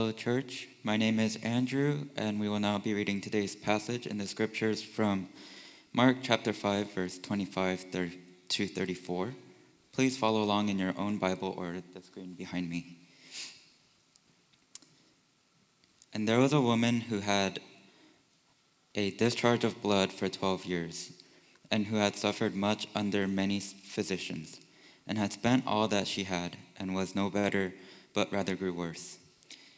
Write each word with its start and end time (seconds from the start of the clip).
Hello, 0.00 0.10
church. 0.10 0.66
My 0.82 0.96
name 0.96 1.20
is 1.20 1.36
Andrew, 1.44 2.06
and 2.16 2.40
we 2.40 2.48
will 2.48 2.58
now 2.58 2.78
be 2.78 2.94
reading 2.94 3.20
today's 3.20 3.54
passage 3.54 4.08
in 4.08 4.18
the 4.18 4.26
scriptures 4.26 4.82
from 4.82 5.28
Mark 5.92 6.16
chapter 6.20 6.52
5, 6.52 6.92
verse 6.92 7.16
25 7.16 7.92
to 8.48 8.66
34. 8.66 9.34
Please 9.92 10.16
follow 10.16 10.42
along 10.42 10.68
in 10.68 10.80
your 10.80 10.94
own 10.98 11.18
Bible 11.18 11.54
or 11.56 11.76
the 11.94 12.02
screen 12.02 12.34
behind 12.34 12.68
me. 12.68 12.98
And 16.12 16.26
there 16.26 16.40
was 16.40 16.52
a 16.52 16.60
woman 16.60 17.02
who 17.02 17.20
had 17.20 17.60
a 18.96 19.12
discharge 19.12 19.62
of 19.62 19.80
blood 19.80 20.12
for 20.12 20.28
12 20.28 20.64
years, 20.64 21.12
and 21.70 21.86
who 21.86 21.98
had 21.98 22.16
suffered 22.16 22.56
much 22.56 22.88
under 22.96 23.28
many 23.28 23.60
physicians, 23.60 24.58
and 25.06 25.18
had 25.18 25.32
spent 25.32 25.68
all 25.68 25.86
that 25.86 26.08
she 26.08 26.24
had, 26.24 26.56
and 26.76 26.96
was 26.96 27.14
no 27.14 27.30
better, 27.30 27.72
but 28.12 28.32
rather 28.32 28.56
grew 28.56 28.72
worse. 28.72 29.18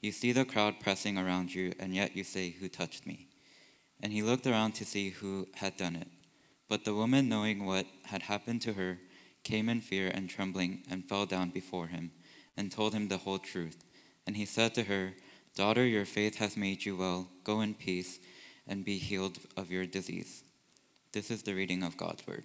you 0.00 0.12
see 0.12 0.32
the 0.32 0.44
crowd 0.44 0.80
pressing 0.80 1.18
around 1.18 1.54
you, 1.54 1.72
and 1.78 1.94
yet 1.94 2.16
you 2.16 2.24
say, 2.24 2.50
Who 2.50 2.68
touched 2.68 3.06
me? 3.06 3.28
And 4.00 4.12
he 4.12 4.22
looked 4.22 4.46
around 4.46 4.72
to 4.72 4.84
see 4.84 5.10
who 5.10 5.48
had 5.54 5.76
done 5.76 5.96
it. 5.96 6.08
But 6.68 6.84
the 6.84 6.94
woman, 6.94 7.28
knowing 7.28 7.64
what 7.64 7.86
had 8.04 8.22
happened 8.22 8.62
to 8.62 8.74
her, 8.74 8.98
came 9.44 9.68
in 9.68 9.80
fear 9.80 10.10
and 10.12 10.28
trembling 10.28 10.82
and 10.90 11.08
fell 11.08 11.24
down 11.24 11.50
before 11.50 11.86
him 11.86 12.10
and 12.56 12.70
told 12.70 12.92
him 12.92 13.08
the 13.08 13.18
whole 13.18 13.38
truth. 13.38 13.84
And 14.26 14.36
he 14.36 14.44
said 14.44 14.74
to 14.74 14.82
her, 14.84 15.14
Daughter, 15.54 15.86
your 15.86 16.04
faith 16.04 16.36
has 16.36 16.56
made 16.56 16.84
you 16.84 16.96
well. 16.96 17.28
Go 17.44 17.60
in 17.60 17.74
peace 17.74 18.18
and 18.66 18.84
be 18.84 18.98
healed 18.98 19.38
of 19.56 19.70
your 19.70 19.86
disease. 19.86 20.42
This 21.12 21.30
is 21.30 21.44
the 21.44 21.54
reading 21.54 21.82
of 21.82 21.96
God's 21.96 22.26
word. 22.26 22.44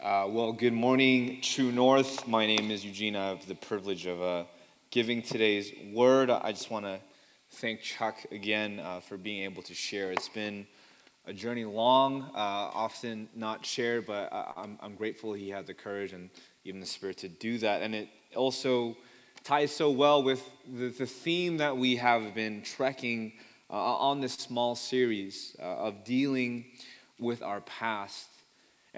Uh, 0.00 0.28
well, 0.28 0.52
good 0.52 0.72
morning, 0.72 1.40
True 1.40 1.72
North. 1.72 2.28
My 2.28 2.46
name 2.46 2.70
is 2.70 2.84
Eugene. 2.84 3.16
I 3.16 3.30
have 3.30 3.48
the 3.48 3.56
privilege 3.56 4.06
of 4.06 4.22
uh, 4.22 4.44
giving 4.92 5.22
today's 5.22 5.72
word. 5.92 6.30
I 6.30 6.52
just 6.52 6.70
want 6.70 6.84
to 6.84 7.00
thank 7.54 7.80
Chuck 7.80 8.16
again 8.30 8.78
uh, 8.78 9.00
for 9.00 9.16
being 9.16 9.42
able 9.42 9.60
to 9.64 9.74
share. 9.74 10.12
It's 10.12 10.28
been 10.28 10.68
a 11.26 11.32
journey 11.32 11.64
long, 11.64 12.30
uh, 12.32 12.36
often 12.36 13.28
not 13.34 13.66
shared, 13.66 14.06
but 14.06 14.32
I'm, 14.56 14.78
I'm 14.80 14.94
grateful 14.94 15.32
he 15.32 15.48
had 15.48 15.66
the 15.66 15.74
courage 15.74 16.12
and 16.12 16.30
even 16.64 16.78
the 16.78 16.86
spirit 16.86 17.16
to 17.18 17.28
do 17.28 17.58
that. 17.58 17.82
And 17.82 17.92
it 17.92 18.08
also 18.36 18.96
ties 19.42 19.74
so 19.74 19.90
well 19.90 20.22
with 20.22 20.48
the, 20.64 20.90
the 20.90 21.06
theme 21.06 21.56
that 21.56 21.76
we 21.76 21.96
have 21.96 22.36
been 22.36 22.62
trekking 22.62 23.32
uh, 23.68 23.74
on 23.74 24.20
this 24.20 24.34
small 24.34 24.76
series 24.76 25.56
uh, 25.58 25.64
of 25.64 26.04
dealing 26.04 26.66
with 27.18 27.42
our 27.42 27.62
past 27.62 28.28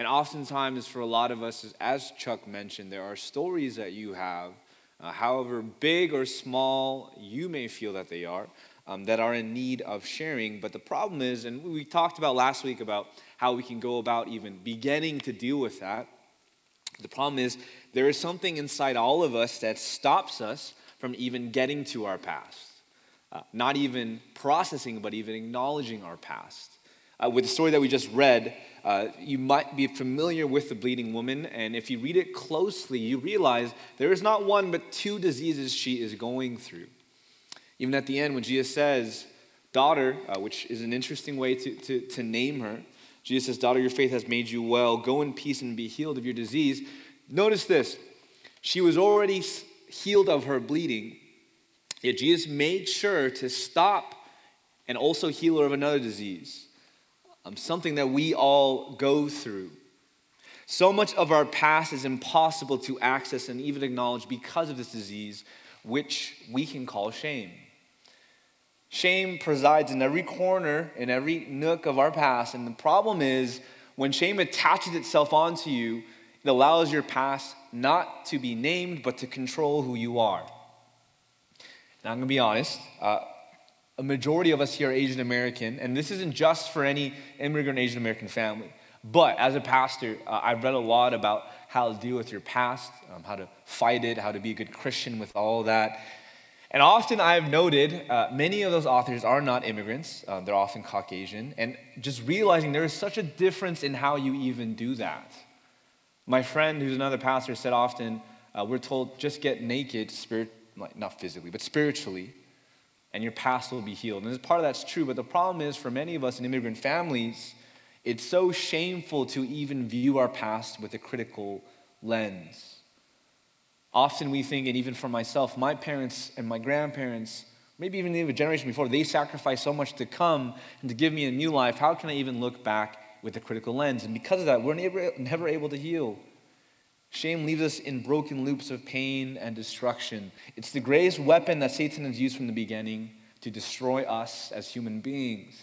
and 0.01 0.09
oftentimes, 0.09 0.87
for 0.87 1.01
a 1.01 1.07
lot 1.07 1.31
of 1.31 1.43
us, 1.43 1.75
as 1.79 2.11
Chuck 2.13 2.49
mentioned, 2.49 2.91
there 2.91 3.03
are 3.03 3.17
stories 3.17 3.77
that 3.77 3.93
you 3.93 4.15
have, 4.15 4.53
uh, 4.99 5.13
however 5.13 5.61
big 5.61 6.15
or 6.15 6.25
small 6.25 7.13
you 7.21 7.51
may 7.51 7.69
feel 7.69 7.93
that 7.93 8.09
they 8.09 8.25
are, 8.25 8.47
um, 8.87 9.05
that 9.05 9.21
are 9.21 9.35
in 9.35 9.53
need 9.53 9.83
of 9.83 10.07
sharing. 10.07 10.59
But 10.59 10.73
the 10.73 10.79
problem 10.79 11.21
is, 11.21 11.45
and 11.45 11.63
we 11.63 11.85
talked 11.85 12.17
about 12.17 12.35
last 12.35 12.65
week 12.65 12.81
about 12.81 13.09
how 13.37 13.53
we 13.53 13.63
can 13.63 13.79
go 13.79 13.99
about 13.99 14.29
even 14.29 14.59
beginning 14.65 15.21
to 15.21 15.35
deal 15.35 15.61
with 15.61 15.81
that. 15.81 16.09
The 17.03 17.09
problem 17.09 17.39
is, 17.39 17.59
there 17.93 18.09
is 18.09 18.19
something 18.19 18.57
inside 18.57 18.97
all 18.97 19.23
of 19.23 19.35
us 19.35 19.59
that 19.59 19.79
stops 19.79 20.41
us 20.41 20.73
from 20.99 21.15
even 21.19 21.51
getting 21.51 21.85
to 21.85 22.07
our 22.07 22.17
past. 22.17 22.69
Uh, 23.31 23.43
not 23.53 23.77
even 23.77 24.23
processing, 24.33 25.01
but 25.01 25.13
even 25.13 25.35
acknowledging 25.35 26.03
our 26.03 26.17
past. 26.17 26.71
Uh, 27.23 27.29
with 27.29 27.45
the 27.45 27.51
story 27.51 27.71
that 27.71 27.81
we 27.81 27.89
just 27.89 28.11
read, 28.13 28.55
uh, 28.83 29.09
you 29.19 29.37
might 29.37 29.77
be 29.77 29.87
familiar 29.87 30.47
with 30.47 30.71
the 30.71 30.75
bleeding 30.75 31.13
woman, 31.13 31.45
and 31.47 31.77
if 31.77 31.91
you 31.91 31.99
read 31.99 32.17
it 32.17 32.33
closely, 32.33 32.99
you 32.99 33.19
realize 33.19 33.75
there 33.99 34.11
is 34.11 34.23
not 34.23 34.47
one 34.47 34.71
but 34.71 34.91
two 34.91 35.19
diseases 35.19 35.75
she 35.75 36.01
is 36.01 36.15
going 36.15 36.57
through. 36.57 36.87
Even 37.79 37.95
at 37.95 38.07
the 38.07 38.19
end, 38.19 38.35
when 38.35 38.43
Jesus 38.43 38.73
says, 38.73 39.27
Daughter, 39.73 40.17
uh, 40.29 40.41
which 40.41 40.67
is 40.67 40.83
an 40.83 40.93
interesting 40.93 41.37
way 41.37 41.55
to, 41.55 41.75
to, 41.77 42.01
to 42.01 42.23
name 42.23 42.61
her, 42.61 42.81
Jesus 43.23 43.47
says, 43.47 43.59
Daughter, 43.59 43.81
your 43.81 43.91
faith 43.91 44.11
has 44.13 44.27
made 44.27 44.49
you 44.49 44.63
well. 44.63 44.97
Go 44.97 45.21
in 45.23 45.35
peace 45.35 45.63
and 45.63 45.77
be 45.77 45.89
healed 45.89 46.17
of 46.17 46.25
your 46.25 46.35
disease. 46.35 46.89
Notice 47.29 47.67
this 47.67 47.99
she 48.63 48.81
was 48.81 48.97
already 48.97 49.45
healed 49.89 50.31
of 50.31 50.45
her 50.45 50.59
bleeding, 50.59 51.19
yet 52.01 52.17
Jesus 52.17 52.51
made 52.51 52.89
sure 52.89 53.29
to 53.31 53.51
stop 53.51 54.15
and 54.89 54.97
also 54.97 55.29
heal 55.29 55.59
her 55.59 55.67
of 55.67 55.73
another 55.73 55.99
disease 55.99 56.69
um, 57.45 57.57
something 57.57 57.95
that 57.97 58.09
we 58.09 58.35
all 58.35 58.93
go 58.97 59.29
through. 59.29 59.71
So 60.67 60.93
much 60.93 61.15
of 61.15 61.33
our 61.33 61.45
past 61.45 61.93
is 61.93 62.05
impossible 62.05 62.79
to 62.79 63.01
access 63.01 63.49
and 63.49 63.61
even 63.61 63.83
acknowledge 63.83 64.29
because 64.29 64.71
of 64.71 64.77
this 64.77 64.93
disease, 64.93 65.45
which 65.83 66.37
we 66.53 66.65
can 66.65 66.87
call 66.87 67.11
shame. 67.11 67.51
Shame 68.89 69.39
presides 69.39 69.91
in 69.91 70.03
every 70.03 70.23
corner, 70.23 70.91
in 70.97 71.11
every 71.11 71.47
nook 71.49 71.87
of 71.87 71.99
our 71.99 72.11
past. 72.11 72.55
And 72.55 72.67
the 72.67 72.73
problem 72.73 73.23
is, 73.23 73.61
when 73.97 74.13
shame 74.13 74.39
attaches 74.39 74.95
itself 74.95 75.33
onto 75.33 75.71
you, 75.71 76.03
it 76.43 76.49
allows 76.49 76.93
your 76.93 77.03
past 77.03 77.55
not 77.73 78.27
to 78.27 78.39
be 78.39 78.55
named, 78.55 79.03
but 79.03 79.19
to 79.19 79.27
control 79.27 79.83
who 79.83 79.95
you 79.95 80.19
are. 80.19 80.43
Now, 82.05 82.13
I'm 82.13 82.19
going 82.19 82.21
to 82.23 82.27
be 82.27 82.39
honest. 82.39 82.81
Uh, 83.01 83.21
a 84.01 84.03
majority 84.03 84.51
of 84.51 84.63
us 84.63 84.73
here 84.73 84.89
are 84.89 84.93
Asian 84.93 85.21
American, 85.21 85.79
and 85.79 85.95
this 85.95 86.11
isn't 86.11 86.33
just 86.33 86.73
for 86.73 86.85
any 86.87 87.13
immigrant 87.39 87.79
Asian 87.79 87.99
American 87.99 88.29
family. 88.29 88.73
But 89.05 89.39
as 89.39 89.55
a 89.55 89.61
pastor, 89.61 90.17
uh, 90.27 90.41
I've 90.43 90.65
read 90.65 90.73
a 90.73 90.79
lot 90.79 91.13
about 91.13 91.45
how 91.69 91.93
to 91.93 92.01
deal 92.01 92.17
with 92.17 92.33
your 92.33 92.41
past, 92.41 92.91
um, 93.15 93.23
how 93.25 93.37
to 93.37 93.47
fight 93.67 94.03
it, 94.07 94.17
how 94.17 94.33
to 94.33 94.41
be 94.41 94.53
a 94.53 94.55
good 94.55 94.73
Christian 94.73 95.19
with 95.19 95.37
all 95.37 95.65
that. 95.65 96.01
And 96.71 96.83
often 96.83 97.21
I've 97.21 97.51
noted 97.51 98.09
uh, 98.09 98.31
many 98.33 98.63
of 98.63 98.73
those 98.73 98.87
authors 98.87 99.23
are 99.23 99.43
not 99.43 99.67
immigrants, 99.67 100.25
uh, 100.27 100.41
they're 100.41 100.55
often 100.55 100.83
Caucasian, 100.83 101.55
and 101.59 101.77
just 102.01 102.27
realizing 102.27 102.73
there 102.73 102.85
is 102.85 102.95
such 102.95 103.19
a 103.19 103.23
difference 103.23 103.83
in 103.83 103.93
how 103.93 104.17
you 104.17 104.33
even 104.35 104.77
do 104.77 104.95
that. 104.95 105.31
My 106.27 106.43
friend, 106.43 106.81
who's 106.81 106.95
another 106.95 107.19
pastor, 107.19 107.55
said 107.55 107.75
often, 107.75 108.23
uh, 108.55 108.65
we're 108.65 108.79
told 108.79 109.19
just 109.19 109.43
get 109.43 109.61
naked, 109.61 110.11
spirit, 110.11 110.51
like 110.75 110.97
not 110.97 111.21
physically, 111.21 111.51
but 111.51 111.61
spiritually, 111.61 112.33
and 113.13 113.23
your 113.23 113.33
past 113.33 113.73
will 113.73 113.83
be 113.83 113.95
healed. 113.95 114.25
And 114.25 114.43
part 114.43 114.61
of 114.61 114.65
that's 114.65 114.85
true, 114.85 115.05
but 115.05 115.17
the 115.17 115.25
problem 115.25 115.61
is 115.67 115.77
for 115.77 115.91
many 115.91 116.15
of 116.15 116.25
us 116.25 116.39
in 116.39 116.45
immigrant 116.45 116.79
families, 116.79 117.55
it's 118.05 118.25
so 118.25 118.53
shameful 118.53 119.27
to 119.27 119.45
even 119.47 119.89
view 119.89 120.19
our 120.19 120.29
past 120.29 120.81
with 120.81 120.95
a 120.95 120.99
critical 120.99 121.63
lens. 122.03 122.77
Often 123.93 124.31
we 124.31 124.43
think, 124.43 124.69
and 124.69 124.77
even 124.77 124.95
for 124.95 125.09
myself, 125.09 125.59
my 125.59 125.75
parents 125.75 126.31
and 126.37 126.47
my 126.47 126.59
grandparents, 126.59 127.45
maybe 127.79 127.99
even 127.99 128.13
the 128.13 128.33
generation 128.33 128.69
before, 128.69 128.89
they 128.89 129.03
sacrificed 129.03 129.65
so 129.65 129.73
much 129.73 129.95
to 129.95 130.07
come 130.07 130.55
and 130.81 130.89
to 130.89 130.95
give 130.95 131.13
me 131.13 131.25
a 131.27 131.31
new 131.31 131.51
life. 131.51 131.77
How 131.77 131.95
can 131.95 132.09
I 132.09 132.15
even 132.15 132.41
look 132.41 132.63
back 132.63 132.99
with 133.23 133.37
a 133.37 133.41
critical 133.41 133.75
lens? 133.75 134.05
And 134.05 134.15
because 134.15 134.41
of 134.41 134.47
that, 134.47 134.63
we're 134.63 134.75
never, 134.75 135.11
never 135.19 135.49
able 135.49 135.69
to 135.71 135.77
heal. 135.77 136.17
Shame 137.11 137.45
leaves 137.45 137.61
us 137.61 137.79
in 137.81 138.03
broken 138.03 138.45
loops 138.45 138.71
of 138.71 138.85
pain 138.85 139.37
and 139.37 139.55
destruction. 139.57 140.31
It's 140.57 140.71
the 140.71 140.81
greatest 140.81 141.19
weapon 141.19 141.59
that 141.59 141.73
Satan 141.73 142.05
has 142.05 142.21
used 142.21 142.37
from 142.37 142.47
the 142.47 142.53
beginning 142.53 143.11
to 143.41 143.51
destroy 143.51 144.05
us 144.05 144.53
as 144.53 144.69
human 144.69 145.01
beings. 145.01 145.61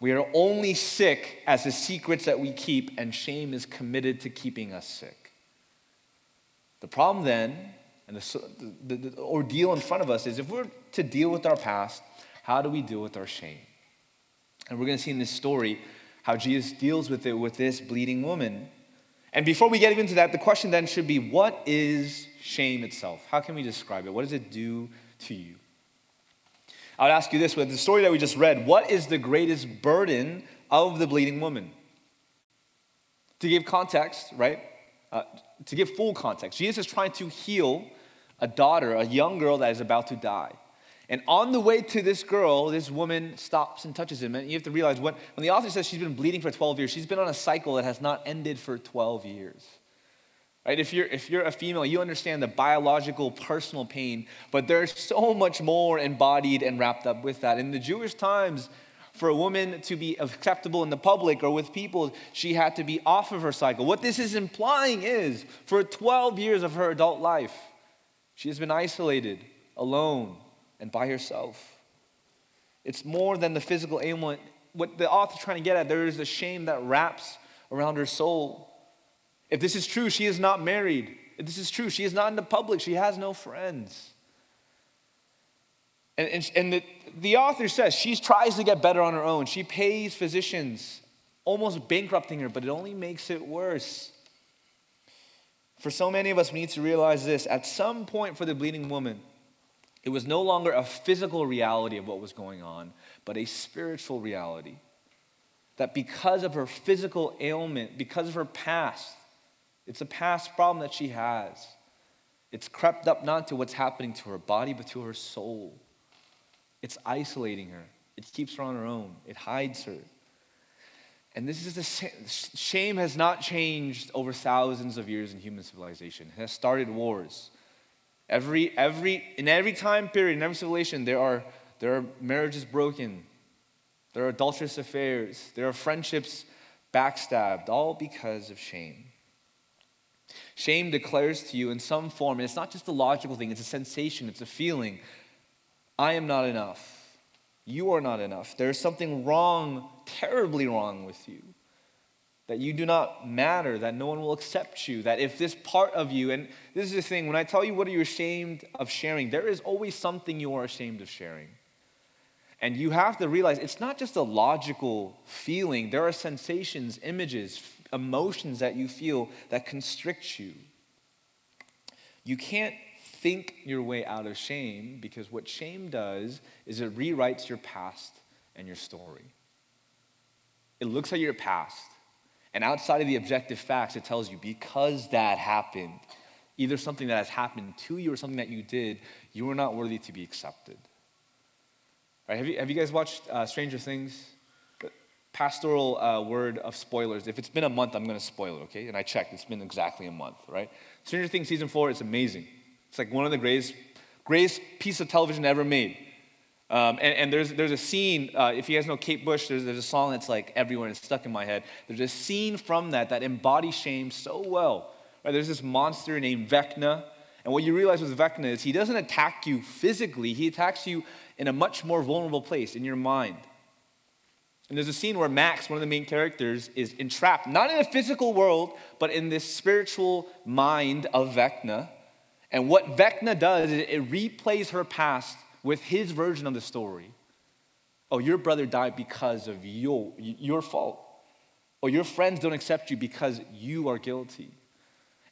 We 0.00 0.12
are 0.12 0.26
only 0.32 0.72
sick 0.72 1.42
as 1.46 1.64
the 1.64 1.72
secrets 1.72 2.24
that 2.24 2.40
we 2.40 2.52
keep, 2.52 2.92
and 2.96 3.14
shame 3.14 3.52
is 3.52 3.66
committed 3.66 4.20
to 4.22 4.30
keeping 4.30 4.72
us 4.72 4.88
sick. 4.88 5.32
The 6.80 6.88
problem 6.88 7.26
then, 7.26 7.74
and 8.08 8.16
the, 8.16 8.42
the, 8.86 9.10
the 9.10 9.18
ordeal 9.18 9.74
in 9.74 9.80
front 9.80 10.02
of 10.02 10.08
us, 10.08 10.26
is 10.26 10.38
if 10.38 10.48
we're 10.48 10.68
to 10.92 11.02
deal 11.02 11.28
with 11.28 11.44
our 11.44 11.56
past, 11.56 12.02
how 12.42 12.62
do 12.62 12.70
we 12.70 12.80
deal 12.80 13.02
with 13.02 13.18
our 13.18 13.26
shame? 13.26 13.58
And 14.70 14.78
we're 14.78 14.86
going 14.86 14.96
to 14.96 15.04
see 15.04 15.10
in 15.10 15.18
this 15.18 15.30
story 15.30 15.82
how 16.22 16.36
Jesus 16.36 16.72
deals 16.72 17.10
with 17.10 17.26
it 17.26 17.34
with 17.34 17.58
this 17.58 17.78
bleeding 17.78 18.22
woman 18.22 18.70
and 19.32 19.46
before 19.46 19.68
we 19.68 19.78
get 19.78 19.96
into 19.96 20.14
that, 20.14 20.32
the 20.32 20.38
question 20.38 20.70
then 20.70 20.86
should 20.86 21.06
be 21.06 21.18
what 21.18 21.62
is 21.66 22.26
shame 22.40 22.82
itself? 22.82 23.20
How 23.30 23.40
can 23.40 23.54
we 23.54 23.62
describe 23.62 24.06
it? 24.06 24.12
What 24.12 24.22
does 24.22 24.32
it 24.32 24.50
do 24.50 24.88
to 25.20 25.34
you? 25.34 25.54
I 26.98 27.04
would 27.04 27.12
ask 27.12 27.32
you 27.32 27.38
this 27.38 27.56
with 27.56 27.70
the 27.70 27.78
story 27.78 28.02
that 28.02 28.12
we 28.12 28.18
just 28.18 28.36
read 28.36 28.66
what 28.66 28.90
is 28.90 29.06
the 29.06 29.18
greatest 29.18 29.82
burden 29.82 30.42
of 30.70 30.98
the 30.98 31.06
bleeding 31.06 31.40
woman? 31.40 31.70
To 33.38 33.48
give 33.48 33.64
context, 33.64 34.32
right? 34.36 34.58
Uh, 35.10 35.22
to 35.66 35.76
give 35.76 35.90
full 35.90 36.12
context, 36.12 36.58
Jesus 36.58 36.86
is 36.86 36.92
trying 36.92 37.12
to 37.12 37.28
heal 37.28 37.86
a 38.38 38.48
daughter, 38.48 38.94
a 38.94 39.04
young 39.04 39.38
girl 39.38 39.58
that 39.58 39.70
is 39.70 39.80
about 39.80 40.08
to 40.08 40.16
die. 40.16 40.52
And 41.10 41.22
on 41.26 41.50
the 41.50 41.58
way 41.58 41.82
to 41.82 42.02
this 42.02 42.22
girl, 42.22 42.68
this 42.68 42.88
woman 42.88 43.36
stops 43.36 43.84
and 43.84 43.94
touches 43.94 44.22
him. 44.22 44.36
And 44.36 44.48
you 44.48 44.54
have 44.54 44.62
to 44.62 44.70
realize 44.70 45.00
when, 45.00 45.14
when 45.34 45.42
the 45.42 45.50
author 45.50 45.68
says 45.68 45.88
she's 45.88 45.98
been 45.98 46.14
bleeding 46.14 46.40
for 46.40 46.52
12 46.52 46.78
years, 46.78 46.92
she's 46.92 47.04
been 47.04 47.18
on 47.18 47.26
a 47.26 47.34
cycle 47.34 47.74
that 47.74 47.84
has 47.84 48.00
not 48.00 48.22
ended 48.26 48.60
for 48.60 48.78
12 48.78 49.26
years. 49.26 49.66
Right? 50.64 50.78
If 50.78 50.92
you're, 50.92 51.06
if 51.06 51.28
you're 51.28 51.42
a 51.42 51.50
female, 51.50 51.84
you 51.84 52.00
understand 52.00 52.40
the 52.40 52.46
biological, 52.46 53.32
personal 53.32 53.84
pain, 53.84 54.28
but 54.52 54.68
there's 54.68 54.96
so 54.96 55.34
much 55.34 55.60
more 55.60 55.98
embodied 55.98 56.62
and 56.62 56.78
wrapped 56.78 57.08
up 57.08 57.24
with 57.24 57.40
that. 57.40 57.58
In 57.58 57.72
the 57.72 57.80
Jewish 57.80 58.14
times, 58.14 58.68
for 59.12 59.28
a 59.28 59.34
woman 59.34 59.80
to 59.80 59.96
be 59.96 60.16
acceptable 60.20 60.84
in 60.84 60.90
the 60.90 60.96
public 60.96 61.42
or 61.42 61.50
with 61.50 61.72
people, 61.72 62.14
she 62.32 62.54
had 62.54 62.76
to 62.76 62.84
be 62.84 63.00
off 63.04 63.32
of 63.32 63.42
her 63.42 63.50
cycle. 63.50 63.84
What 63.84 64.00
this 64.00 64.20
is 64.20 64.36
implying 64.36 65.02
is 65.02 65.44
for 65.66 65.82
12 65.82 66.38
years 66.38 66.62
of 66.62 66.74
her 66.74 66.90
adult 66.90 67.20
life, 67.20 67.54
she 68.36 68.48
has 68.48 68.60
been 68.60 68.70
isolated, 68.70 69.40
alone, 69.76 70.36
and 70.80 70.90
by 70.90 71.06
herself. 71.06 71.76
It's 72.84 73.04
more 73.04 73.36
than 73.36 73.54
the 73.54 73.60
physical 73.60 74.00
ailment. 74.02 74.40
What 74.72 74.98
the 74.98 75.10
author's 75.10 75.42
trying 75.42 75.58
to 75.58 75.62
get 75.62 75.76
at, 75.76 75.88
there 75.88 76.06
is 76.06 76.18
a 76.18 76.24
shame 76.24 76.64
that 76.64 76.82
wraps 76.82 77.36
around 77.70 77.96
her 77.96 78.06
soul. 78.06 78.68
If 79.50 79.60
this 79.60 79.76
is 79.76 79.86
true, 79.86 80.10
she 80.10 80.26
is 80.26 80.40
not 80.40 80.62
married. 80.62 81.16
If 81.36 81.46
this 81.46 81.58
is 81.58 81.70
true, 81.70 81.90
she 81.90 82.04
is 82.04 82.12
not 82.12 82.28
in 82.28 82.36
the 82.36 82.42
public. 82.42 82.80
She 82.80 82.94
has 82.94 83.18
no 83.18 83.32
friends. 83.32 84.10
And, 86.16 86.28
and, 86.28 86.50
and 86.54 86.72
the, 86.72 86.82
the 87.18 87.36
author 87.36 87.68
says 87.68 87.94
she 87.94 88.16
tries 88.16 88.56
to 88.56 88.64
get 88.64 88.82
better 88.82 89.00
on 89.00 89.14
her 89.14 89.22
own. 89.22 89.46
She 89.46 89.62
pays 89.62 90.14
physicians, 90.14 91.00
almost 91.44 91.88
bankrupting 91.88 92.40
her, 92.40 92.48
but 92.48 92.64
it 92.64 92.68
only 92.68 92.94
makes 92.94 93.30
it 93.30 93.46
worse. 93.46 94.12
For 95.80 95.90
so 95.90 96.10
many 96.10 96.30
of 96.30 96.38
us, 96.38 96.52
we 96.52 96.60
need 96.60 96.68
to 96.70 96.82
realize 96.82 97.24
this. 97.24 97.46
At 97.46 97.66
some 97.66 98.04
point 98.04 98.36
for 98.36 98.44
the 98.44 98.54
bleeding 98.54 98.88
woman, 98.90 99.20
it 100.02 100.10
was 100.10 100.26
no 100.26 100.42
longer 100.42 100.72
a 100.72 100.84
physical 100.84 101.46
reality 101.46 101.96
of 101.98 102.06
what 102.06 102.20
was 102.20 102.32
going 102.32 102.62
on, 102.62 102.92
but 103.24 103.36
a 103.36 103.44
spiritual 103.44 104.20
reality. 104.20 104.76
That 105.76 105.94
because 105.94 106.42
of 106.42 106.54
her 106.54 106.66
physical 106.66 107.36
ailment, 107.40 107.98
because 107.98 108.28
of 108.28 108.34
her 108.34 108.44
past, 108.44 109.14
it's 109.86 110.00
a 110.00 110.06
past 110.06 110.54
problem 110.54 110.80
that 110.80 110.94
she 110.94 111.08
has. 111.08 111.66
It's 112.52 112.68
crept 112.68 113.06
up 113.08 113.24
not 113.24 113.48
to 113.48 113.56
what's 113.56 113.72
happening 113.72 114.12
to 114.14 114.30
her 114.30 114.38
body, 114.38 114.72
but 114.74 114.86
to 114.88 115.02
her 115.02 115.14
soul. 115.14 115.78
It's 116.82 116.98
isolating 117.04 117.70
her. 117.70 117.84
It 118.16 118.30
keeps 118.32 118.56
her 118.56 118.62
on 118.62 118.76
her 118.76 118.84
own. 118.84 119.16
It 119.26 119.36
hides 119.36 119.84
her. 119.84 119.96
And 121.36 121.48
this 121.48 121.64
is 121.64 121.74
the 121.74 122.08
shame 122.26 122.96
has 122.96 123.16
not 123.16 123.40
changed 123.40 124.10
over 124.14 124.32
thousands 124.32 124.98
of 124.98 125.08
years 125.08 125.32
in 125.32 125.38
human 125.38 125.62
civilization. 125.62 126.30
It 126.36 126.40
has 126.40 126.50
started 126.50 126.88
wars. 126.88 127.50
Every, 128.30 128.76
every, 128.78 129.24
in 129.36 129.48
every 129.48 129.72
time 129.72 130.08
period, 130.08 130.36
in 130.36 130.42
every 130.42 130.54
civilization, 130.54 131.04
there 131.04 131.18
are, 131.18 131.42
there 131.80 131.96
are 131.96 132.04
marriages 132.20 132.64
broken, 132.64 133.24
there 134.14 134.24
are 134.24 134.28
adulterous 134.28 134.78
affairs, 134.78 135.50
there 135.56 135.66
are 135.66 135.72
friendships 135.72 136.44
backstabbed, 136.94 137.68
all 137.68 137.92
because 137.94 138.50
of 138.50 138.58
shame. 138.58 139.06
Shame 140.54 140.92
declares 140.92 141.42
to 141.50 141.56
you 141.56 141.72
in 141.72 141.80
some 141.80 142.08
form, 142.08 142.38
and 142.38 142.44
it's 142.44 142.54
not 142.54 142.70
just 142.70 142.86
a 142.86 142.92
logical 142.92 143.34
thing, 143.34 143.50
it's 143.50 143.60
a 143.60 143.64
sensation, 143.64 144.28
it's 144.28 144.40
a 144.40 144.46
feeling. 144.46 145.00
I 145.98 146.12
am 146.12 146.28
not 146.28 146.44
enough. 146.44 146.98
You 147.64 147.92
are 147.94 148.00
not 148.00 148.20
enough. 148.20 148.56
There 148.56 148.70
is 148.70 148.78
something 148.78 149.24
wrong, 149.24 149.88
terribly 150.06 150.68
wrong 150.68 151.04
with 151.04 151.28
you. 151.28 151.42
That 152.50 152.58
you 152.58 152.72
do 152.72 152.84
not 152.84 153.28
matter, 153.28 153.78
that 153.78 153.94
no 153.94 154.06
one 154.06 154.20
will 154.20 154.32
accept 154.32 154.88
you, 154.88 155.04
that 155.04 155.20
if 155.20 155.38
this 155.38 155.54
part 155.54 155.94
of 155.94 156.10
you, 156.10 156.32
and 156.32 156.48
this 156.74 156.86
is 156.86 156.92
the 156.94 157.00
thing, 157.00 157.28
when 157.28 157.36
I 157.36 157.44
tell 157.44 157.64
you 157.64 157.76
what 157.76 157.86
are 157.86 157.92
you 157.92 158.00
ashamed 158.00 158.64
of 158.74 158.90
sharing, 158.90 159.30
there 159.30 159.46
is 159.46 159.60
always 159.60 159.94
something 159.94 160.40
you 160.40 160.52
are 160.54 160.64
ashamed 160.64 161.00
of 161.00 161.08
sharing. 161.08 161.46
And 162.60 162.76
you 162.76 162.90
have 162.90 163.18
to 163.18 163.28
realize 163.28 163.58
it's 163.58 163.78
not 163.78 163.98
just 163.98 164.16
a 164.16 164.22
logical 164.22 165.16
feeling, 165.26 165.90
there 165.90 166.02
are 166.02 166.10
sensations, 166.10 166.98
images, 167.04 167.62
emotions 167.92 168.58
that 168.58 168.74
you 168.74 168.88
feel 168.88 169.28
that 169.50 169.64
constrict 169.64 170.40
you. 170.40 170.54
You 172.24 172.36
can't 172.36 172.74
think 173.22 173.54
your 173.62 173.84
way 173.84 174.04
out 174.04 174.26
of 174.26 174.36
shame 174.36 174.98
because 175.00 175.30
what 175.30 175.46
shame 175.46 175.88
does 175.88 176.40
is 176.66 176.80
it 176.80 176.98
rewrites 176.98 177.48
your 177.48 177.58
past 177.58 178.12
and 178.56 178.66
your 178.66 178.74
story. 178.74 179.34
It 180.80 180.86
looks 180.86 181.12
at 181.12 181.20
your 181.20 181.34
past, 181.34 181.84
and 182.52 182.64
outside 182.64 183.00
of 183.00 183.06
the 183.06 183.16
objective 183.16 183.58
facts, 183.58 183.96
it 183.96 184.04
tells 184.04 184.30
you 184.30 184.38
because 184.40 185.08
that 185.10 185.38
happened, 185.38 186.00
either 186.56 186.76
something 186.76 187.08
that 187.08 187.16
has 187.16 187.28
happened 187.28 187.74
to 187.78 187.98
you 187.98 188.12
or 188.12 188.16
something 188.16 188.38
that 188.38 188.48
you 188.48 188.62
did, 188.62 188.98
you 189.32 189.48
are 189.50 189.54
not 189.54 189.74
worthy 189.74 189.98
to 189.98 190.12
be 190.12 190.22
accepted. 190.22 190.78
Right? 192.28 192.38
Have, 192.38 192.46
you, 192.46 192.58
have 192.58 192.68
you 192.68 192.76
guys 192.76 192.92
watched 192.92 193.28
uh, 193.28 193.46
Stranger 193.46 193.78
Things? 193.78 194.24
pastoral 195.32 195.98
uh, 195.98 196.20
word 196.20 196.58
of 196.58 196.74
spoilers. 196.74 197.26
If 197.26 197.38
it's 197.38 197.48
been 197.48 197.64
a 197.64 197.68
month, 197.68 197.94
I'm 197.94 198.04
going 198.04 198.18
to 198.18 198.24
spoil 198.24 198.58
it, 198.58 198.62
okay? 198.64 198.88
And 198.88 198.96
I 198.96 199.02
checked, 199.02 199.32
it's 199.32 199.44
been 199.44 199.62
exactly 199.62 200.06
a 200.06 200.10
month, 200.10 200.36
right? 200.48 200.70
Stranger 201.04 201.28
Things 201.28 201.48
season 201.48 201.68
four 201.68 201.90
is 201.90 202.00
amazing. 202.00 202.46
It's 202.88 202.98
like 202.98 203.12
one 203.12 203.24
of 203.24 203.30
the 203.30 203.38
greatest, 203.38 203.74
greatest 204.24 204.60
piece 204.80 205.00
of 205.00 205.08
television 205.08 205.44
ever 205.44 205.64
made. 205.64 205.96
Um, 206.70 206.98
and, 207.02 207.16
and, 207.16 207.32
there's, 207.32 207.52
there's 207.52 207.72
a 207.72 207.76
scene, 207.76 208.30
uh, 208.34 208.52
if 208.54 208.68
you 208.68 208.78
guys 208.78 208.86
know 208.86 208.96
Kate 208.96 209.24
Bush, 209.24 209.48
there's, 209.48 209.64
there's 209.64 209.76
a 209.76 209.82
song 209.82 210.12
that's 210.12 210.28
like 210.28 210.52
everywhere 210.54 210.86
and 210.86 210.96
stuck 210.96 211.26
in 211.26 211.32
my 211.32 211.44
head. 211.44 211.64
There's 211.88 211.98
a 211.98 212.06
scene 212.06 212.56
from 212.56 212.92
that 212.92 213.08
that 213.08 213.24
embodies 213.24 213.74
shame 213.74 214.12
so 214.12 214.40
well. 214.46 214.92
Right? 215.24 215.32
There's 215.32 215.48
this 215.48 215.64
monster 215.64 216.20
named 216.20 216.48
Vecna. 216.48 217.02
And 217.44 217.52
what 217.52 217.64
you 217.64 217.74
realize 217.74 218.00
with 218.00 218.16
Vecna 218.16 218.44
is 218.44 218.62
he 218.62 218.70
doesn't 218.70 218.94
attack 218.94 219.46
you 219.46 219.62
physically, 219.62 220.32
he 220.32 220.46
attacks 220.46 220.86
you 220.86 221.02
in 221.38 221.48
a 221.48 221.52
much 221.52 221.84
more 221.84 222.02
vulnerable 222.02 222.42
place, 222.42 222.76
in 222.76 222.84
your 222.84 222.96
mind. 222.96 223.36
And 224.68 224.76
there's 224.76 224.86
a 224.86 224.92
scene 224.92 225.18
where 225.18 225.28
Max, 225.28 225.68
one 225.68 225.76
of 225.76 225.80
the 225.80 225.88
main 225.88 226.04
characters, 226.04 226.70
is 226.76 226.92
entrapped, 226.92 227.48
not 227.48 227.72
in 227.72 227.78
a 227.78 227.84
physical 227.84 228.32
world, 228.32 228.74
but 229.00 229.10
in 229.10 229.28
this 229.28 229.42
spiritual 229.42 230.28
mind 230.46 231.06
of 231.12 231.34
Vecna. 231.34 231.88
And 232.52 232.68
what 232.68 232.96
Vecna 232.96 233.36
does 233.36 233.72
is 233.72 233.86
it 233.88 234.08
replays 234.08 234.70
her 234.70 234.84
past 234.84 235.36
with 235.62 235.80
his 235.80 236.10
version 236.10 236.46
of 236.46 236.54
the 236.54 236.60
story. 236.60 237.12
Oh, 238.10 238.18
your 238.18 238.38
brother 238.38 238.66
died 238.66 238.96
because 238.96 239.46
of 239.46 239.64
your, 239.64 240.12
your 240.18 240.62
fault. 240.62 241.00
Or 241.82 241.88
your 241.88 242.04
friends 242.04 242.40
don't 242.40 242.52
accept 242.52 242.90
you 242.90 242.96
because 242.96 243.40
you 243.52 243.88
are 243.88 243.98
guilty. 243.98 244.50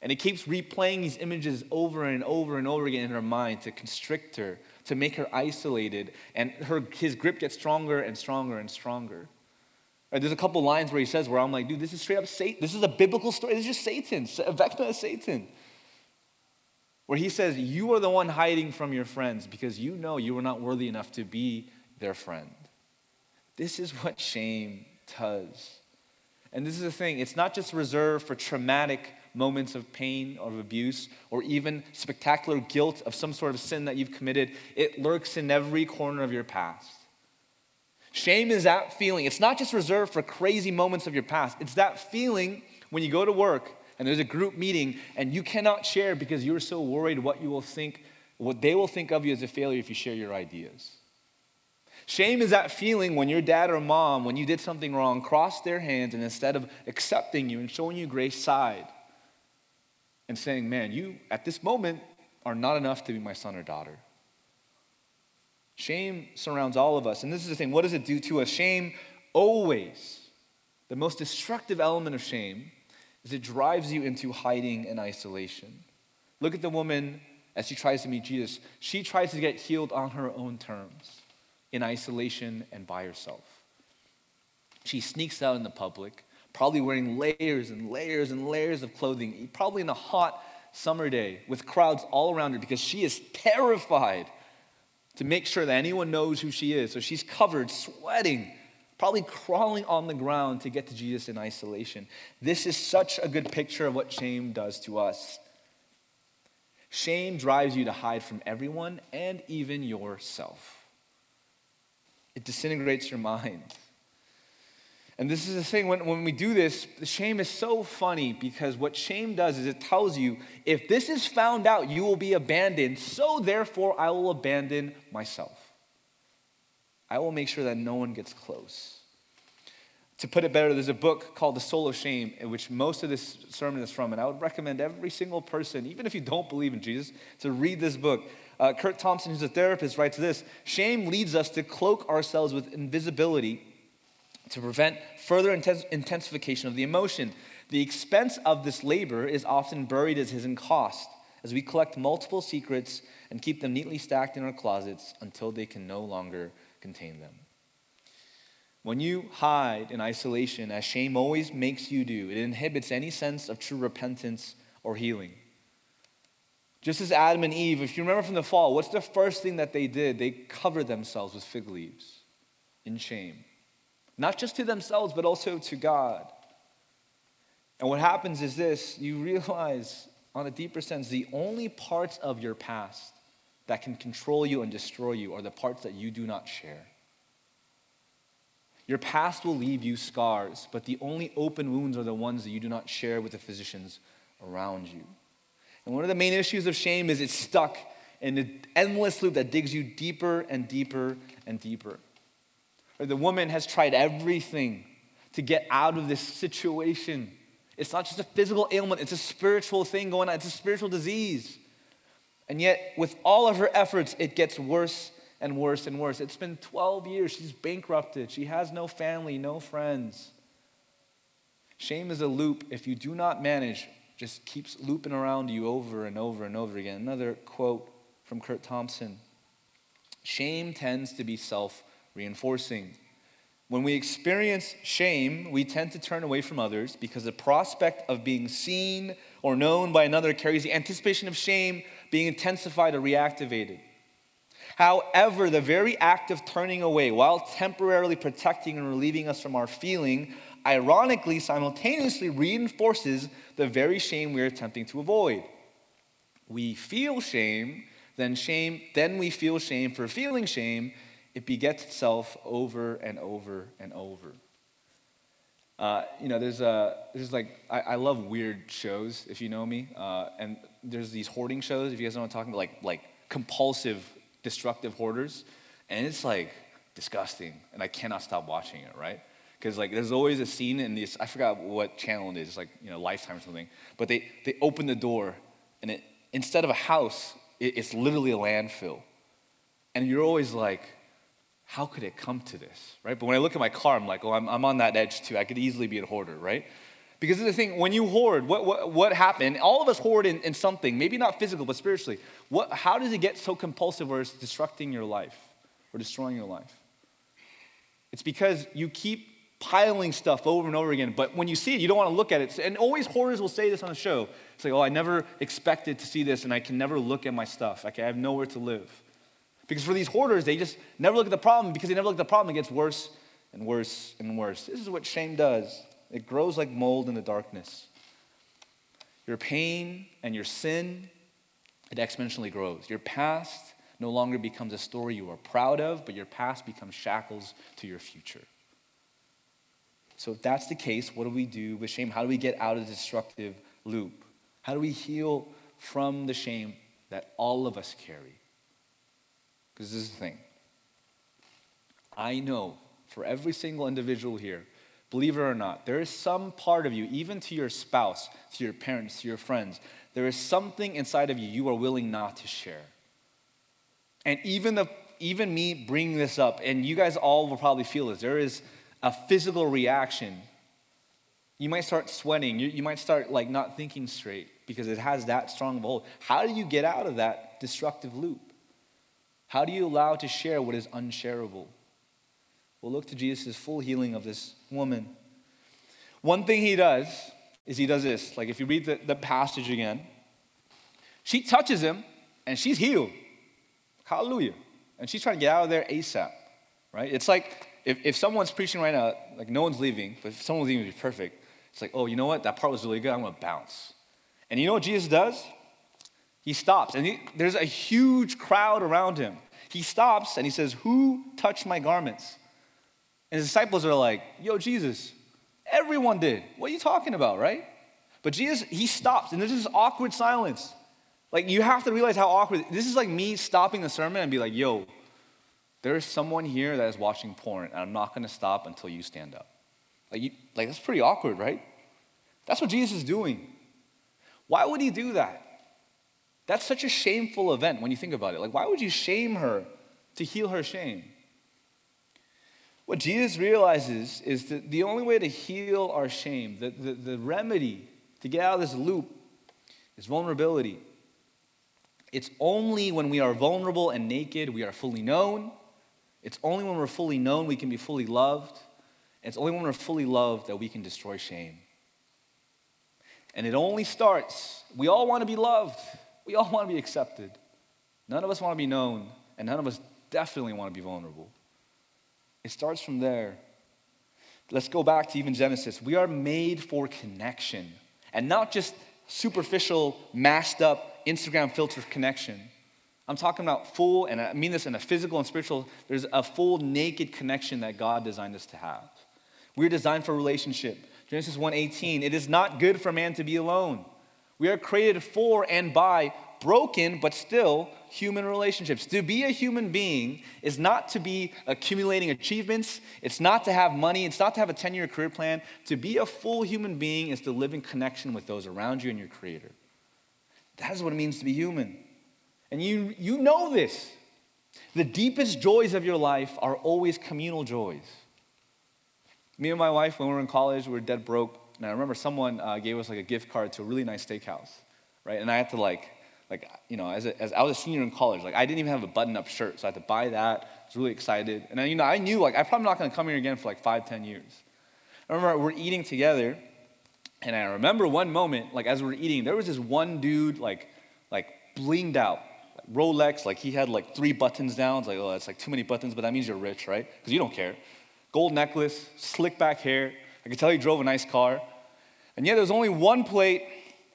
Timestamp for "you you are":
361.37-361.73